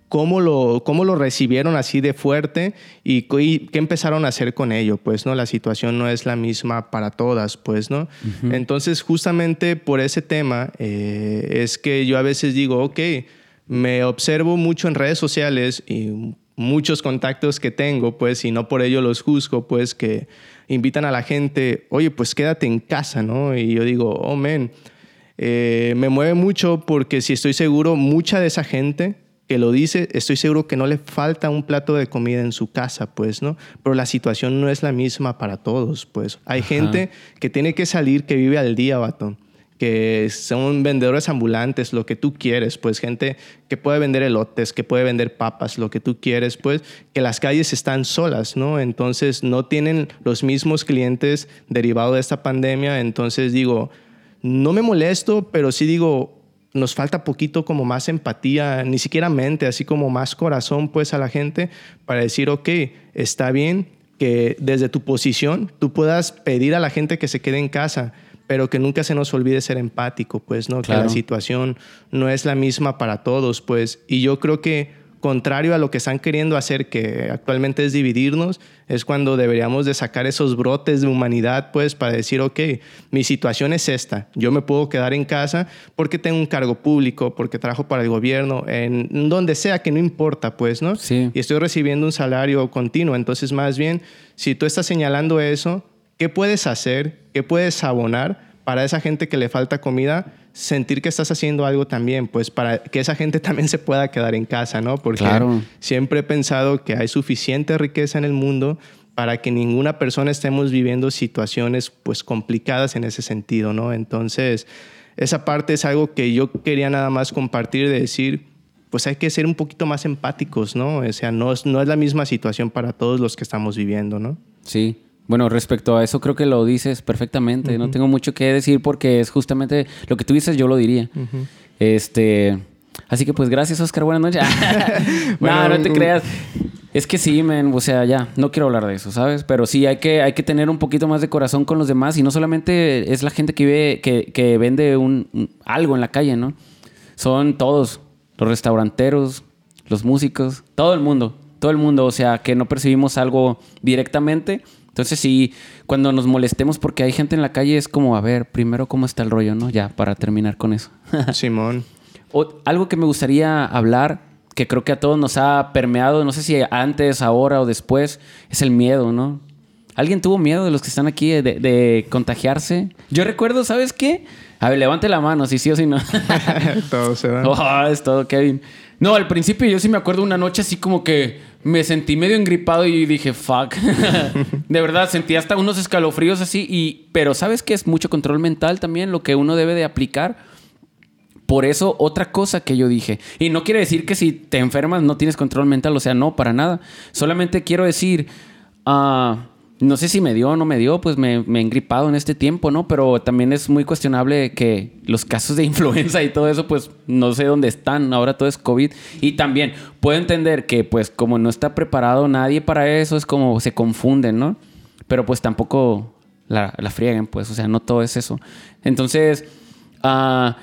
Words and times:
cómo 0.09 0.41
lo, 0.41 0.83
cómo 0.85 1.05
lo 1.05 1.17
recibieron 1.17 1.77
así 1.77 2.01
de 2.01 2.15
fuerte 2.15 2.75
y, 3.03 3.23
qué 3.23 3.79
empezaron 3.79 4.25
a 4.25 4.29
hacer 4.29 4.55
con 4.55 4.73
ello, 4.73 4.97
pues, 4.97 5.27
¿no? 5.27 5.35
La 5.35 5.47
situación 5.47 5.99
no 5.99 6.09
es 6.09 6.27
la 6.27 6.37
misma 6.37 6.91
para 6.91 7.11
todas, 7.11 7.57
pues, 7.57 7.91
¿no? 7.91 8.09
Entonces, 8.51 9.03
justamente 9.03 9.77
por 9.77 10.01
ese 10.01 10.23
tema 10.23 10.73
eh, 10.79 11.63
es 11.63 11.79
que 11.79 12.07
yo 12.07 12.19
a 12.19 12.23
veces 12.23 12.55
digo, 12.55 12.83
ok, 12.83 13.01
me 13.67 14.05
observo 14.05 14.57
mucho 14.57 14.87
en 14.89 14.95
redes 14.95 15.19
sociales 15.19 15.83
y 15.87 16.35
muchos 16.55 17.03
contactos 17.03 17.59
que 17.59 17.71
tengo, 17.71 18.17
pues, 18.17 18.45
y 18.45 18.53
no 18.53 18.69
por 18.69 18.83
ello 18.83 19.01
los 19.01 19.23
juzgo, 19.23 19.67
pues, 19.67 19.95
que 19.95 20.29
invitan 20.69 21.05
a 21.05 21.11
la 21.11 21.23
gente, 21.23 21.87
oye, 21.91 22.11
pues 22.11 22.35
quédate 22.35 22.67
en 22.67 22.79
casa, 22.79 23.23
¿no? 23.23 23.57
Y 23.57 23.75
yo 23.75 23.85
digo, 23.85 24.11
oh, 24.11 24.37
men, 24.37 24.71
eh, 25.39 25.95
me 25.97 26.09
mueve 26.09 26.35
mucho 26.35 26.85
porque 26.87 27.21
si 27.21 27.33
estoy 27.33 27.53
seguro, 27.53 27.97
mucha 27.97 28.41
de 28.41 28.47
esa 28.47 28.65
gente 28.65 29.26
que 29.47 29.59
lo 29.59 29.71
dice, 29.71 30.09
estoy 30.13 30.37
seguro 30.37 30.67
que 30.67 30.77
no 30.77 30.87
le 30.87 30.99
falta 30.99 31.51
un 31.51 31.63
plato 31.63 31.95
de 31.95 32.09
comida 32.09 32.41
en 32.41 32.53
su 32.53 32.71
casa, 32.71 33.15
pues, 33.15 33.43
¿no? 33.43 33.57
Pero 33.83 33.95
la 33.95 34.07
situación 34.07 34.61
no 34.61 34.69
es 34.69 34.83
la 34.83 34.93
misma 34.93 35.39
para 35.39 35.57
todos, 35.57 36.07
pues. 36.07 36.39
Hay 36.45 36.63
gente 36.63 37.11
que 37.39 37.49
tiene 37.51 37.75
que 37.75 37.87
salir, 37.87 38.25
que 38.25 38.35
vive 38.37 38.59
al 38.59 38.75
día, 38.75 38.99
batón 38.99 39.39
que 39.79 40.29
son 40.31 40.83
vendedores 40.83 41.29
ambulantes, 41.29 41.93
lo 41.93 42.07
que 42.07 42.17
tú 42.17 42.35
quieres, 42.35 42.79
pues 42.79 42.99
gente 42.99 43.37
que 43.69 43.77
puede 43.77 43.99
vender 43.99 44.23
elotes, 44.23 44.73
que 44.73 44.85
puede 44.85 45.05
vender 45.05 45.37
papas, 45.37 45.79
lo 45.79 45.91
que 45.91 46.01
tú 46.01 46.19
quieres, 46.21 46.57
pues 46.57 46.83
que 47.13 47.21
las 47.21 47.41
calles 47.41 47.73
están 47.73 48.05
solas, 48.05 48.57
¿no? 48.57 48.81
Entonces 48.81 49.43
no 49.43 49.67
tienen 49.67 50.09
los 50.25 50.43
mismos 50.43 50.85
clientes 50.85 51.49
derivados 51.69 52.15
de 52.15 52.21
esta 52.21 52.43
pandemia, 52.43 53.01
entonces 53.01 53.53
digo, 53.53 53.91
no 54.43 54.73
me 54.73 54.83
molesto, 54.83 55.49
pero 55.51 55.73
sí 55.73 55.87
digo, 55.87 56.36
nos 56.77 56.95
falta 56.95 57.25
poquito 57.25 57.65
como 57.65 57.85
más 57.85 58.09
empatía, 58.09 58.85
ni 58.85 58.99
siquiera 58.99 59.29
mente, 59.29 59.67
así 59.67 59.85
como 59.85 60.11
más 60.11 60.37
corazón 60.37 60.89
pues 60.89 61.15
a 61.15 61.19
la 61.19 61.29
gente 61.29 61.71
para 62.05 62.21
decir, 62.21 62.51
ok, 62.51 62.69
está 63.15 63.51
bien 63.51 63.89
que 64.19 64.57
desde 64.61 64.89
tu 64.89 65.01
posición 65.01 65.73
tú 65.79 65.93
puedas 65.93 66.33
pedir 66.33 66.75
a 66.75 66.81
la 66.81 66.91
gente 66.91 67.19
que 67.19 67.29
se 67.29 67.41
quede 67.41 67.59
en 67.59 67.69
casa, 67.69 68.13
pero 68.47 68.71
que 68.71 68.79
nunca 68.79 69.05
se 69.05 69.15
nos 69.15 69.35
olvide 69.35 69.61
ser 69.61 69.77
empático, 69.77 70.41
pues, 70.41 70.69
¿no? 70.69 70.83
Que 70.83 70.93
la 70.93 71.09
situación 71.09 71.77
no 72.13 72.29
es 72.29 72.45
la 72.45 72.55
misma 72.55 72.97
para 72.97 73.25
todos, 73.25 73.61
pues, 73.61 74.01
y 74.07 74.21
yo 74.21 74.39
creo 74.39 74.61
que 74.61 75.06
contrario 75.27 75.75
a 75.75 75.79
lo 75.79 75.91
que 75.91 75.99
están 75.99 76.21
queriendo 76.21 76.57
hacer, 76.57 76.89
que 76.89 77.31
actualmente 77.33 77.85
es 77.85 77.93
dividirnos, 77.93 78.61
es 78.87 79.05
cuando 79.05 79.37
deberíamos 79.37 79.85
de 79.85 79.93
sacar 79.93 80.25
esos 80.25 80.57
brotes 80.57 81.01
de 81.01 81.09
humanidad, 81.09 81.73
pues, 81.73 81.97
para 81.97 82.13
decir, 82.13 82.41
ok, 82.41 82.61
mi 83.11 83.25
situación 83.25 83.73
es 83.73 83.89
esta, 83.89 84.29
yo 84.37 84.53
me 84.53 84.63
puedo 84.63 84.89
quedar 84.89 85.15
en 85.15 85.25
casa 85.25 85.67
porque 85.97 86.21
tengo 86.21 86.39
un 86.39 86.47
cargo 86.47 86.77
público, 86.77 87.35
porque 87.35 87.59
trabajo 87.59 87.89
para 87.89 88.05
el 88.05 88.09
gobierno, 88.09 88.63
en 88.69 89.29
donde 89.29 89.57
sea, 89.57 89.81
que 89.81 89.91
no 89.91 89.99
importa, 89.99 90.57
pues, 90.57 90.81
¿no? 90.81 90.95
Sí. 90.95 91.29
Y 91.35 91.41
estoy 91.41 91.59
recibiendo 91.59 92.07
un 92.07 92.13
salario 92.13 92.71
continuo, 92.71 93.17
entonces, 93.17 93.51
más 93.51 93.77
bien, 93.77 94.03
si 94.37 94.55
tú 94.55 94.65
estás 94.65 94.87
señalando 94.87 95.41
eso, 95.41 95.83
¿qué 96.19 96.29
puedes 96.29 96.69
hacer? 96.69 97.19
¿Qué 97.35 97.43
puedes 97.43 97.83
abonar 97.83 98.55
para 98.67 98.85
esa 98.85 99.01
gente 99.01 99.29
que 99.29 99.39
le 99.39 99.49
falta 99.49 99.81
comida? 99.81 100.35
sentir 100.57 101.03
que 101.03 101.11
estás 101.11 101.31
haciendo 101.31 101.67
algo 101.67 101.87
también, 101.87 102.29
pues 102.29 102.51
para 102.51 102.79
que 102.79 102.99
esa 102.99 103.15
gente 103.15 103.41
también 103.41 103.69
se 103.69 103.77
pueda 103.77 104.09
quedar 104.09 104.35
en 104.35 104.47
casa, 104.47 104.81
¿no? 104.81 104.97
Porque 104.97 105.27
siempre 105.81 106.21
he 106.21 106.23
pensado 106.23 106.83
que 106.83 106.95
hay 106.95 107.09
suficiente 107.09 107.77
riqueza 107.77 108.17
en 108.17 108.25
el 108.25 108.33
mundo 108.33 108.79
para 109.15 109.43
que 109.43 109.51
ninguna 109.51 109.99
persona 109.99 110.31
estemos 110.31 110.71
viviendo 110.71 111.11
situaciones 111.11 111.91
pues 111.91 112.25
complicadas 112.25 112.97
en 112.97 113.05
ese 113.05 113.21
sentido, 113.21 113.75
¿no? 113.75 113.93
Entonces, 113.93 114.67
esa 115.19 115.45
parte 115.45 115.75
es 115.75 115.85
algo 115.85 116.15
que 116.15 116.33
yo 116.33 116.51
quería 116.51 116.89
nada 116.89 117.11
más 117.11 117.35
compartir 117.35 117.91
de 117.91 118.01
decir, 118.01 118.47
pues 118.89 119.07
hay 119.07 119.17
que 119.17 119.29
ser 119.29 119.45
un 119.45 119.55
poquito 119.55 119.85
más 119.85 120.07
empáticos, 120.07 120.75
¿no? 120.75 120.99
O 120.99 121.13
sea, 121.13 121.33
no 121.33 121.53
es, 121.53 121.67
no 121.67 121.83
es 121.83 121.89
la 121.89 121.97
misma 121.97 122.25
situación 122.25 122.71
para 122.71 122.95
todos 122.95 123.21
los 123.21 123.37
que 123.37 123.45
estamos 123.45 123.77
viviendo, 123.77 124.19
¿no? 124.19 124.39
Sí, 124.63 125.03
bueno, 125.29 125.49
respecto 125.49 125.97
a 125.97 126.05
eso 126.05 126.21
creo 126.21 126.35
que 126.35 126.47
lo 126.47 126.65
dices 126.65 127.03
perfectamente. 127.03 127.79
No 127.79 127.91
tengo 127.91 128.09
mucho 128.09 128.35
que 128.35 128.53
decir 128.53 128.81
porque 128.81 129.21
es 129.21 129.31
justamente 129.31 129.87
lo 130.09 130.17
que 130.17 130.25
tú 130.25 130.35
dices, 130.35 130.57
yo 130.57 130.69
lo 130.69 130.77
diría. 130.77 131.11
Este, 131.79 132.59
así 133.09 133.25
que 133.25 133.35
pues 133.35 133.49
gracias, 133.49 133.81
Oscar. 133.81 134.05
Buenas 134.05 134.23
noches. 134.23 134.43
no, 135.41 135.69
no 135.69 135.81
te 135.81 135.93
creas. 135.93 136.23
Es 136.95 137.07
que 137.07 137.19
sí, 137.19 137.43
men, 137.43 137.73
o 137.75 137.81
sea, 137.83 138.07
ya, 138.07 138.29
no 138.37 138.51
quiero 138.51 138.67
hablar 138.67 138.87
de 138.87 138.95
eso, 138.95 139.13
¿sabes? 139.13 139.45
Pero 139.45 139.67
sí 139.67 139.85
hay 139.85 139.99
que, 139.99 140.23
hay 140.23 140.33
que 140.33 140.43
tener 140.43 140.71
un 140.71 140.79
poquito 140.79 141.07
más 141.07 141.21
de 141.21 141.29
corazón 141.29 141.67
con 141.67 141.77
los 141.77 141.89
demás 141.89 142.17
y 142.17 142.23
no 142.23 142.31
solamente 142.31 143.13
es 143.13 143.23
la 143.23 143.29
gente 143.29 143.53
que, 143.53 143.67
ve, 143.67 144.01
que, 144.03 144.33
que 144.33 144.57
vende 144.57 144.97
un, 144.97 145.51
algo 145.67 145.95
en 145.95 146.01
la 146.01 146.09
calle, 146.09 146.37
¿no? 146.37 146.55
Son 147.15 147.59
todos, 147.59 148.01
los 148.39 148.49
restauranteros, 148.49 149.43
los 149.89 150.05
músicos, 150.07 150.65
todo 150.75 150.95
el 150.95 151.01
mundo, 151.01 151.37
todo 151.59 151.71
el 151.71 151.77
mundo, 151.77 152.05
o 152.05 152.11
sea, 152.11 152.39
que 152.39 152.55
no 152.55 152.67
percibimos 152.67 153.19
algo 153.19 153.59
directamente, 153.83 154.63
entonces 154.97 155.21
sí, 155.21 155.53
cuando 155.85 156.11
nos 156.11 156.27
molestemos 156.27 156.79
porque 156.79 157.03
hay 157.03 157.13
gente 157.13 157.35
en 157.35 157.43
la 157.43 157.53
calle 157.53 157.77
es 157.77 157.87
como, 157.87 158.17
a 158.17 158.23
ver, 158.23 158.51
primero 158.51 158.87
cómo 158.87 159.05
está 159.05 159.23
el 159.23 159.31
rollo, 159.31 159.55
¿no? 159.55 159.69
Ya, 159.69 159.91
para 159.91 160.15
terminar 160.15 160.57
con 160.57 160.73
eso. 160.73 160.91
Simón. 161.35 161.85
algo 162.65 162.89
que 162.89 162.97
me 162.97 163.05
gustaría 163.05 163.67
hablar, 163.67 164.23
que 164.55 164.67
creo 164.67 164.85
que 164.85 164.93
a 164.93 165.01
todos 165.01 165.19
nos 165.19 165.37
ha 165.37 165.73
permeado, 165.75 166.25
no 166.25 166.33
sé 166.33 166.43
si 166.43 166.57
antes, 166.71 167.21
ahora 167.21 167.61
o 167.61 167.67
después, 167.67 168.21
es 168.49 168.63
el 168.63 168.71
miedo, 168.71 169.13
¿no? 169.13 169.41
¿Alguien 169.97 170.23
tuvo 170.23 170.39
miedo 170.39 170.65
de 170.65 170.71
los 170.71 170.83
que 170.83 170.89
están 170.89 171.07
aquí 171.07 171.31
de, 171.31 172.07
contagiarse? 172.11 172.91
Yo 173.11 173.25
recuerdo, 173.25 173.65
¿sabes 173.65 173.93
qué? 173.93 174.25
A 174.61 174.71
ver, 174.71 174.79
levante 174.79 175.11
la 175.11 175.21
mano, 175.21 175.47
si 175.47 175.59
sí 175.59 175.71
o 175.71 175.77
si 175.77 175.85
no. 175.85 175.99
todo 176.91 177.17
se 177.17 177.29
da. 177.29 177.43
Oh, 177.47 177.87
es 177.87 178.03
todo, 178.03 178.27
Kevin. 178.29 178.63
No, 178.99 179.15
al 179.15 179.29
principio 179.29 179.69
yo 179.69 179.79
sí 179.79 179.89
me 179.89 179.99
acuerdo 179.99 180.23
una 180.23 180.39
noche 180.39 180.63
así 180.63 180.77
como 180.77 181.05
que 181.05 181.41
me 181.63 181.85
sentí 181.85 182.17
medio 182.17 182.37
engripado 182.37 182.87
y 182.87 183.07
dije, 183.07 183.33
fuck. 183.33 183.75
de 184.69 184.81
verdad, 184.81 185.11
sentí 185.11 185.37
hasta 185.37 185.57
unos 185.57 185.79
escalofríos 185.79 186.41
así. 186.41 186.67
Y, 186.69 187.09
pero 187.13 187.35
¿sabes 187.35 187.63
qué? 187.63 187.75
Es 187.75 187.87
mucho 187.87 188.09
control 188.09 188.39
mental 188.39 188.81
también 188.81 189.13
lo 189.13 189.23
que 189.23 189.35
uno 189.35 189.57
debe 189.57 189.75
de 189.75 189.85
aplicar. 189.85 190.39
Por 191.45 191.65
eso, 191.65 191.95
otra 191.99 192.33
cosa 192.33 192.61
que 192.61 192.77
yo 192.77 192.89
dije, 192.89 193.21
y 193.39 193.51
no 193.51 193.63
quiere 193.63 193.81
decir 193.81 194.05
que 194.05 194.17
si 194.17 194.33
te 194.33 194.59
enfermas 194.59 195.03
no 195.03 195.17
tienes 195.17 195.37
control 195.37 195.67
mental, 195.67 195.97
o 195.97 196.01
sea, 196.01 196.15
no, 196.15 196.35
para 196.35 196.53
nada. 196.53 196.81
Solamente 197.13 197.63
quiero 197.63 197.85
decir, 197.85 198.27
uh, 198.85 199.37
no 199.79 199.97
sé 199.97 200.09
si 200.09 200.21
me 200.21 200.33
dio 200.33 200.51
o 200.51 200.57
no 200.57 200.65
me 200.65 200.79
dio, 200.79 201.01
pues 201.01 201.19
me, 201.19 201.43
me 201.43 201.59
he 201.59 201.63
engripado 201.63 202.09
en 202.09 202.15
este 202.15 202.35
tiempo, 202.35 202.71
¿no? 202.71 202.89
Pero 202.89 203.21
también 203.21 203.53
es 203.53 203.69
muy 203.69 203.85
cuestionable 203.85 204.53
que 204.53 204.99
los 205.05 205.25
casos 205.25 205.57
de 205.57 205.65
influenza 205.71 206.23
y 206.23 206.31
todo 206.31 206.49
eso, 206.49 206.67
pues 206.67 206.91
no 207.07 207.35
sé 207.35 207.45
dónde 207.45 207.69
están. 207.69 208.13
Ahora 208.13 208.39
todo 208.39 208.49
es 208.49 208.57
COVID. 208.57 208.93
Y 209.21 209.33
también 209.33 209.75
puedo 210.01 210.19
entender 210.19 210.67
que, 210.67 210.85
pues, 210.85 211.11
como 211.11 211.39
no 211.39 211.51
está 211.51 211.75
preparado 211.75 212.27
nadie 212.27 212.61
para 212.61 212.89
eso, 212.89 213.17
es 213.17 213.27
como 213.27 213.61
se 213.61 213.75
confunden, 213.75 214.39
¿no? 214.39 214.57
Pero 215.09 215.27
pues 215.27 215.41
tampoco 215.41 216.15
la, 216.49 216.75
la 216.79 216.91
frieguen, 216.91 217.27
pues, 217.27 217.51
o 217.51 217.55
sea, 217.55 217.69
no 217.69 217.81
todo 217.81 218.03
es 218.03 218.17
eso. 218.17 218.41
Entonces, 218.83 219.45
ah, 220.03 220.57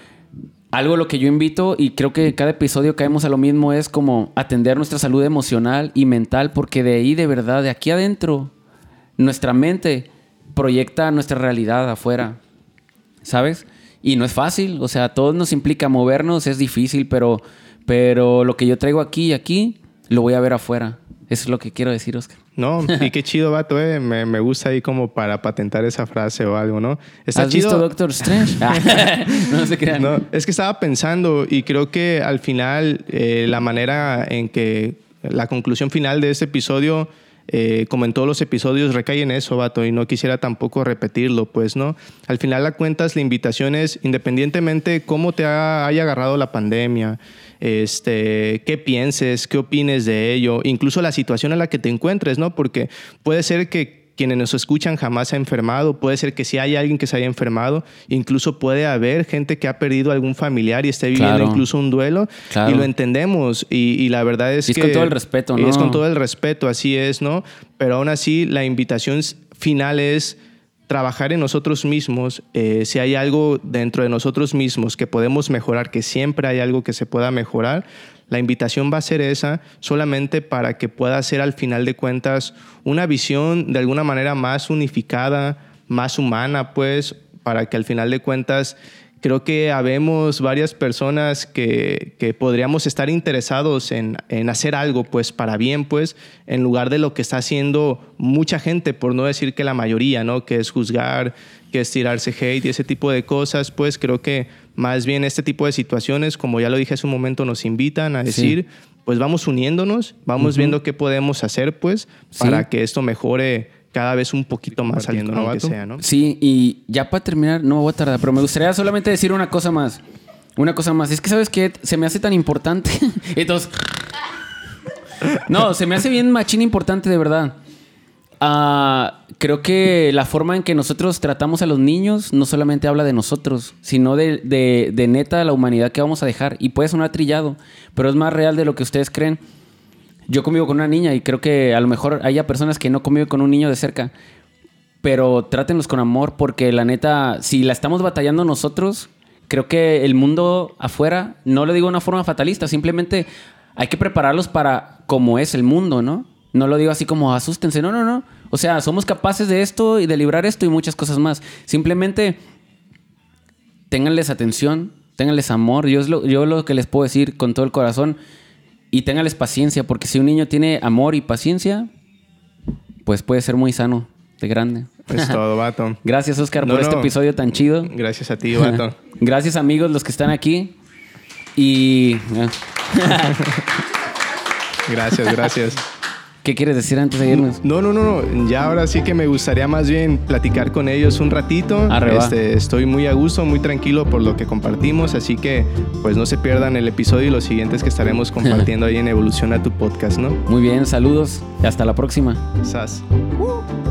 algo 0.72 0.98
lo 0.98 1.08
que 1.08 1.20
yo 1.20 1.28
invito, 1.28 1.76
y 1.78 1.92
creo 1.92 2.14
que 2.14 2.34
cada 2.34 2.50
episodio 2.50 2.96
caemos 2.96 3.26
a 3.26 3.30
lo 3.30 3.38
mismo, 3.38 3.74
es 3.74 3.90
como 3.90 4.34
atender 4.36 4.76
nuestra 4.76 4.98
salud 4.98 5.24
emocional 5.24 5.92
y 5.94 6.06
mental, 6.06 6.52
porque 6.52 6.82
de 6.82 6.96
ahí, 6.96 7.14
de 7.14 7.28
verdad, 7.28 7.62
de 7.62 7.70
aquí 7.70 7.92
adentro, 7.92 8.50
nuestra 9.18 9.54
mente 9.54 10.10
proyecta 10.54 11.12
nuestra 11.12 11.38
realidad 11.38 11.90
afuera, 11.90 12.38
¿sabes? 13.22 13.66
Y 14.02 14.16
no 14.16 14.26
es 14.26 14.34
fácil, 14.34 14.80
o 14.82 14.88
sea, 14.88 15.10
todo 15.10 15.34
nos 15.34 15.52
implica 15.54 15.90
movernos, 15.90 16.46
es 16.48 16.58
difícil, 16.58 17.08
pero, 17.08 17.42
pero 17.86 18.44
lo 18.44 18.58
que 18.58 18.68
yo 18.68 18.78
traigo 18.78 19.02
aquí 19.02 19.28
y 19.28 19.34
aquí, 19.34 19.80
lo 20.10 20.22
voy 20.22 20.34
a 20.34 20.40
ver 20.40 20.54
afuera. 20.54 21.00
Eso 21.30 21.44
es 21.44 21.50
lo 21.50 21.58
que 21.58 21.72
quiero 21.72 21.90
decir, 21.90 22.16
Oscar. 22.18 22.38
No, 22.56 22.86
y 23.02 23.10
qué 23.10 23.24
chido, 23.24 23.52
vato, 23.52 23.80
eh. 23.82 24.00
Me, 24.00 24.26
me 24.26 24.40
gusta 24.40 24.70
ahí 24.70 24.82
como 24.82 25.14
para 25.14 25.42
patentar 25.42 25.86
esa 25.86 26.06
frase 26.06 26.46
o 26.46 26.58
algo, 26.58 26.80
¿no? 26.80 27.00
Está 27.26 27.44
¿Has 27.44 27.50
chido. 27.50 27.70
visto 27.70 27.80
Doctor 27.80 28.10
Strange? 28.12 28.58
Ah, 28.62 29.26
no 29.52 29.66
se 29.66 29.78
crean. 29.78 30.02
No, 30.02 30.20
es 30.32 30.46
que 30.46 30.52
estaba 30.52 30.80
pensando 30.80 31.46
y 31.50 31.64
creo 31.64 31.90
que 31.90 32.22
al 32.24 32.40
final 32.40 33.06
eh, 33.08 33.46
la 33.48 33.62
manera 33.62 34.26
en 34.30 34.50
que 34.50 34.96
la 35.24 35.48
conclusión 35.48 35.90
final 35.90 36.22
de 36.22 36.30
este 36.30 36.46
episodio 36.46 37.08
eh, 37.48 37.86
como 37.90 38.06
en 38.06 38.14
todos 38.14 38.28
los 38.28 38.42
episodios, 38.42 38.94
recae 38.94 39.22
en 39.22 39.32
eso, 39.32 39.58
vato, 39.58 39.86
y 39.86 39.92
no 39.92 40.08
quisiera 40.08 40.38
tampoco 40.38 40.84
repetirlo, 40.84 41.46
pues, 41.46 41.76
¿no? 41.76 41.96
Al 42.28 42.38
final, 42.38 42.64
la 42.64 42.72
cuentas, 42.72 43.16
la 43.16 43.22
invitación 43.22 43.76
es, 43.76 44.00
independientemente 44.04 45.02
cómo 45.06 45.34
te 45.34 45.46
ha- 45.46 45.86
haya 45.86 46.04
agarrado 46.04 46.38
la 46.38 46.52
pandemia, 46.52 47.20
este, 47.60 48.62
qué 48.66 48.78
pienses, 48.78 49.48
qué 49.48 49.58
opines 49.58 50.06
de 50.06 50.34
ello, 50.34 50.62
incluso 50.64 51.02
la 51.02 51.12
situación 51.12 51.52
en 51.52 51.60
la 51.60 51.68
que 51.68 51.80
te 51.80 51.90
encuentres, 51.90 52.38
¿no? 52.38 52.56
Porque 52.56 52.90
puede 53.24 53.42
ser 53.44 53.70
que 53.70 54.03
quienes 54.16 54.38
nos 54.38 54.54
escuchan 54.54 54.96
jamás 54.96 55.30
se 55.30 55.36
ha 55.36 55.40
enfermado, 55.40 56.00
puede 56.00 56.18
ser 56.18 56.34
que 56.36 56.46
si 56.46 56.58
hay 56.60 56.76
alguien 56.76 56.98
que 56.98 57.08
se 57.08 57.16
haya 57.18 57.26
enfermado, 57.26 57.84
incluso 58.10 58.60
puede 58.60 58.86
haber 58.86 59.26
gente 59.26 59.58
que 59.58 59.68
ha 59.68 59.80
perdido 59.80 60.12
algún 60.12 60.36
familiar 60.36 60.86
y 60.86 60.90
esté 60.90 61.08
viviendo 61.10 61.36
Claro. 61.38 61.50
incluso 61.50 61.78
un 61.80 61.90
duelo, 61.90 62.28
Claro. 62.52 62.72
y 62.72 62.78
lo 62.78 62.84
entendemos, 62.84 63.66
y, 63.70 63.96
y 64.00 64.10
la 64.10 64.24
verdad 64.24 64.54
es 64.54 64.70
Y 64.70 64.74
es 64.74 64.76
que... 64.76 64.82
con 64.84 64.92
todo 64.92 65.04
el 65.04 65.12
respeto, 65.12 65.58
y 65.58 65.64
Es 65.64 65.76
¿no? 65.78 65.82
con 65.84 65.92
todo 65.92 66.06
el 66.08 66.16
respeto, 66.16 66.68
así 66.68 66.96
es, 66.96 67.22
¿no? 67.22 67.44
Pero 67.78 67.96
aún 67.96 68.10
así, 68.10 68.46
la 68.46 68.64
invitación 68.66 69.20
final 69.58 70.00
es 70.00 70.38
trabajar 70.88 71.34
en 71.34 71.40
nosotros 71.40 71.86
mismos. 71.86 72.44
eh, 72.54 72.84
si 72.86 73.00
hay 73.00 73.16
algo 73.16 73.60
dentro 73.64 74.04
de 74.04 74.10
nosotros 74.10 74.54
mismos 74.54 74.96
que 74.98 75.08
podemos 75.08 75.50
mejorar, 75.50 75.90
que 75.90 76.04
siempre 76.04 76.48
hay 76.48 76.60
algo 76.60 76.84
que 76.84 76.94
se 76.94 77.06
pueda 77.08 77.32
mejorar, 77.32 77.86
la 78.30 78.40
invitación 78.40 78.92
va 78.92 78.98
a 78.98 79.02
ser 79.02 79.22
esa 79.22 79.62
solamente 79.80 80.42
para 80.42 80.78
que 80.78 80.90
pueda 80.90 81.22
ser 81.24 81.42
al 81.42 81.54
final 81.54 81.86
de 81.86 81.96
cuentas 81.96 82.54
una 82.84 83.06
visión 83.06 83.74
de 83.74 83.80
alguna 83.80 84.04
manera 84.04 84.36
más 84.36 84.70
unificada, 84.70 85.58
más 85.88 86.18
humana, 86.18 86.74
pues, 86.74 87.16
para 87.44 87.66
que 87.68 87.78
al 87.78 87.86
final 87.86 88.10
de 88.10 88.20
cuentas 88.20 88.78
creo 89.24 89.46
que 89.46 89.72
habemos 89.72 90.42
varias 90.42 90.74
personas 90.74 91.46
que, 91.46 92.14
que 92.20 92.34
podríamos 92.34 92.86
estar 92.86 93.10
interesados 93.10 93.94
en, 93.94 94.18
en 94.28 94.50
hacer 94.50 94.76
algo, 94.76 95.06
pues, 95.06 95.32
para 95.32 95.56
bien, 95.56 95.86
pues, 95.86 96.18
en 96.46 96.62
lugar 96.62 96.90
de 96.90 96.98
lo 96.98 97.14
que 97.14 97.22
está 97.22 97.38
haciendo 97.38 98.02
mucha 98.18 98.60
gente, 98.60 98.94
por 98.94 99.16
no 99.16 99.24
decir 99.24 99.54
que 99.54 99.64
la 99.64 99.74
mayoría, 99.74 100.26
¿no? 100.26 100.44
Que 100.46 100.58
es 100.58 100.72
juzgar, 100.72 101.36
que 101.72 101.80
es 101.80 101.90
tirarse 101.90 102.32
hate 102.32 102.66
y 102.66 102.70
ese 102.70 102.84
tipo 102.84 103.12
de 103.12 103.24
cosas, 103.24 103.72
pues, 103.72 103.98
creo 103.98 104.22
que 104.22 104.48
más 104.76 105.06
bien 105.06 105.24
este 105.24 105.42
tipo 105.42 105.66
de 105.66 105.72
situaciones, 105.72 106.38
como 106.38 106.60
ya 106.60 106.70
lo 106.70 106.76
dije 106.76 106.96
hace 106.96 107.08
un 107.08 107.14
momento, 107.14 107.46
nos 107.46 107.64
invitan 107.64 108.18
a 108.18 108.26
decir, 108.26 108.68
pues, 109.06 109.20
vamos 109.20 109.48
uniéndonos, 109.48 110.16
vamos 110.26 110.58
viendo 110.58 110.84
qué 110.84 110.92
podemos 110.92 111.46
hacer, 111.46 111.80
pues, 111.80 112.10
para 112.40 112.68
que 112.68 112.84
esto 112.84 113.02
mejore 113.02 113.72
cada 113.94 114.16
vez 114.16 114.34
un 114.34 114.44
poquito 114.44 114.84
más, 114.84 115.06
tono 115.06 115.24
¿no, 115.24 115.34
que 115.34 115.48
vato? 115.48 115.68
sea, 115.68 115.86
¿no? 115.86 116.02
Sí, 116.02 116.38
y 116.42 116.84
ya 116.88 117.10
para 117.10 117.24
terminar, 117.24 117.64
no 117.64 117.76
me 117.76 117.82
voy 117.82 117.92
a 117.92 117.96
tardar, 117.96 118.20
pero 118.20 118.34
me 118.34 118.42
gustaría 118.42 118.74
solamente 118.74 119.10
decir 119.12 119.32
una 119.32 119.50
cosa 119.50 119.72
más. 119.72 120.02
Una 120.58 120.76
cosa 120.76 120.94
más. 120.94 121.12
Es 121.12 121.22
que, 121.22 121.30
¿sabes 121.30 121.50
qué? 121.50 121.72
Se 121.82 121.96
me 121.96 122.06
hace 122.06 122.20
tan 122.20 122.34
importante. 122.34 122.92
Entonces. 123.36 123.70
No, 125.48 125.74
se 125.74 125.86
me 125.86 125.96
hace 125.96 126.10
bien 126.10 126.32
machín 126.32 126.62
importante, 126.62 127.10
de 127.10 127.18
verdad. 127.18 127.56
Ah, 128.42 129.26
creo 129.38 129.62
que 129.62 130.12
la 130.14 130.26
forma 130.26 130.56
en 130.56 130.64
que 130.64 130.76
nosotros 130.76 131.22
tratamos 131.22 131.62
a 131.62 131.66
los 131.66 131.80
niños 131.80 132.34
no 132.34 132.46
solamente 132.46 132.88
habla 132.88 133.04
de 133.04 133.14
nosotros, 133.14 133.74
sino 133.82 134.16
de, 134.16 134.42
de, 134.44 134.92
de 134.94 135.08
neta 135.08 135.44
la 135.46 135.54
humanidad 135.54 135.92
que 135.92 136.02
vamos 136.02 136.24
a 136.24 136.26
dejar. 136.26 136.58
Y 136.60 136.70
puede 136.70 136.90
sonar 136.90 137.12
trillado, 137.12 137.56
pero 137.94 138.10
es 138.10 138.16
más 138.16 138.34
real 138.34 138.56
de 138.56 138.66
lo 138.66 138.76
que 138.76 138.84
ustedes 138.84 139.10
creen. 139.10 139.40
Yo 140.28 140.44
convivo 140.44 140.68
con 140.68 140.78
una 140.78 140.88
niña 140.88 141.14
y 141.14 141.22
creo 141.22 141.42
que 141.42 141.76
a 141.76 141.80
lo 141.80 141.88
mejor 141.88 142.22
haya 142.24 142.48
personas 142.48 142.80
que 142.80 142.90
no 142.90 143.04
conviven 143.04 143.28
con 143.28 143.42
un 143.42 143.52
niño 143.52 143.70
de 143.70 143.76
cerca. 143.76 144.12
Pero 145.02 145.46
trátenlos 145.46 145.88
con 145.88 146.00
amor 146.00 146.36
porque 146.38 146.72
la 146.72 146.86
neta, 146.86 147.42
si 147.42 147.64
la 147.64 147.74
estamos 147.74 148.02
batallando 148.02 148.46
nosotros, 148.46 149.10
creo 149.48 149.68
que 149.68 150.06
el 150.06 150.16
mundo 150.16 150.76
afuera, 150.80 151.36
no 151.46 151.66
lo 151.66 151.74
digo 151.74 151.88
de 151.88 151.90
una 151.90 152.02
forma 152.02 152.24
fatalista, 152.24 152.68
simplemente 152.68 153.26
hay 153.76 153.88
que 153.88 153.98
prepararlos 153.98 154.48
para 154.48 155.04
como 155.08 155.40
es 155.40 155.56
el 155.56 155.64
mundo, 155.64 156.02
¿no? 156.02 156.26
No 156.54 156.68
lo 156.68 156.78
digo 156.78 156.92
así 156.92 157.06
como 157.06 157.34
asústense, 157.34 157.82
no, 157.82 157.92
no, 157.92 158.06
no. 158.06 158.24
O 158.52 158.58
sea, 158.58 158.80
somos 158.82 159.06
capaces 159.06 159.48
de 159.48 159.62
esto 159.62 160.00
y 160.00 160.06
de 160.06 160.16
librar 160.18 160.46
esto 160.46 160.66
y 160.66 160.70
muchas 160.70 160.96
cosas 160.96 161.18
más. 161.18 161.42
Simplemente 161.66 162.38
ténganles 163.90 164.30
atención, 164.30 164.94
ténganles 165.16 165.50
amor. 165.52 165.88
Yo, 165.88 166.00
es 166.00 166.10
lo, 166.10 166.26
yo 166.26 166.46
lo 166.46 166.64
que 166.64 166.76
les 166.76 166.86
puedo 166.86 167.04
decir 167.04 167.38
con 167.38 167.56
todo 167.56 167.66
el 167.66 167.72
corazón. 167.72 168.18
Y 168.94 169.02
ténganles 169.02 169.34
paciencia, 169.34 169.88
porque 169.88 170.06
si 170.06 170.20
un 170.20 170.28
niño 170.28 170.48
tiene 170.48 170.80
amor 170.84 171.16
y 171.16 171.22
paciencia, 171.22 171.88
pues 173.06 173.24
puede 173.24 173.42
ser 173.42 173.56
muy 173.56 173.74
sano 173.74 174.08
de 174.40 174.48
grande. 174.48 174.86
Es 175.08 175.28
todo, 175.30 175.58
vato. 175.58 175.98
Gracias, 176.04 176.38
Oscar, 176.38 176.68
No, 176.68 176.76
por 176.76 176.84
este 176.84 176.96
episodio 176.96 177.34
tan 177.34 177.52
chido. 177.52 177.88
Gracias 177.90 178.30
a 178.30 178.38
ti, 178.38 178.56
vato. 178.56 178.96
Gracias, 179.16 179.56
amigos, 179.56 179.90
los 179.90 180.04
que 180.04 180.12
están 180.12 180.30
aquí. 180.30 180.76
Y. 181.56 182.18
Gracias, 184.92 185.32
gracias. 185.32 185.76
¿Qué 186.44 186.56
quieres 186.56 186.76
decir 186.76 187.00
antes 187.00 187.22
de 187.22 187.30
irnos? 187.30 187.62
No, 187.64 187.82
no, 187.82 187.94
no, 187.94 188.22
no. 188.22 188.50
Ya 188.50 188.66
ahora 188.66 188.86
sí 188.86 189.02
que 189.02 189.14
me 189.14 189.28
gustaría 189.28 189.66
más 189.70 189.90
bien 189.90 190.18
platicar 190.18 190.74
con 190.74 190.90
ellos 190.90 191.22
un 191.22 191.32
ratito. 191.32 191.88
Este, 192.06 192.54
estoy 192.54 192.86
muy 192.86 193.08
a 193.08 193.14
gusto, 193.14 193.46
muy 193.46 193.60
tranquilo 193.60 194.06
por 194.06 194.22
lo 194.22 194.36
que 194.36 194.46
compartimos, 194.46 195.16
así 195.16 195.38
que 195.38 195.66
pues 196.02 196.18
no 196.18 196.26
se 196.26 196.38
pierdan 196.38 196.76
el 196.76 196.86
episodio 196.90 197.30
y 197.30 197.32
los 197.32 197.46
siguientes 197.46 197.82
que 197.82 197.88
estaremos 197.88 198.30
compartiendo 198.34 198.88
ahí 198.88 198.98
en 198.98 199.08
Evoluciona 199.08 199.64
tu 199.64 199.72
podcast, 199.72 200.18
¿no? 200.18 200.32
Muy 200.50 200.62
bien, 200.62 200.86
saludos 200.86 201.42
y 201.64 201.66
hasta 201.66 201.86
la 201.86 201.96
próxima. 201.96 202.36
Sas. 202.64 203.02
Uh. 203.40 203.83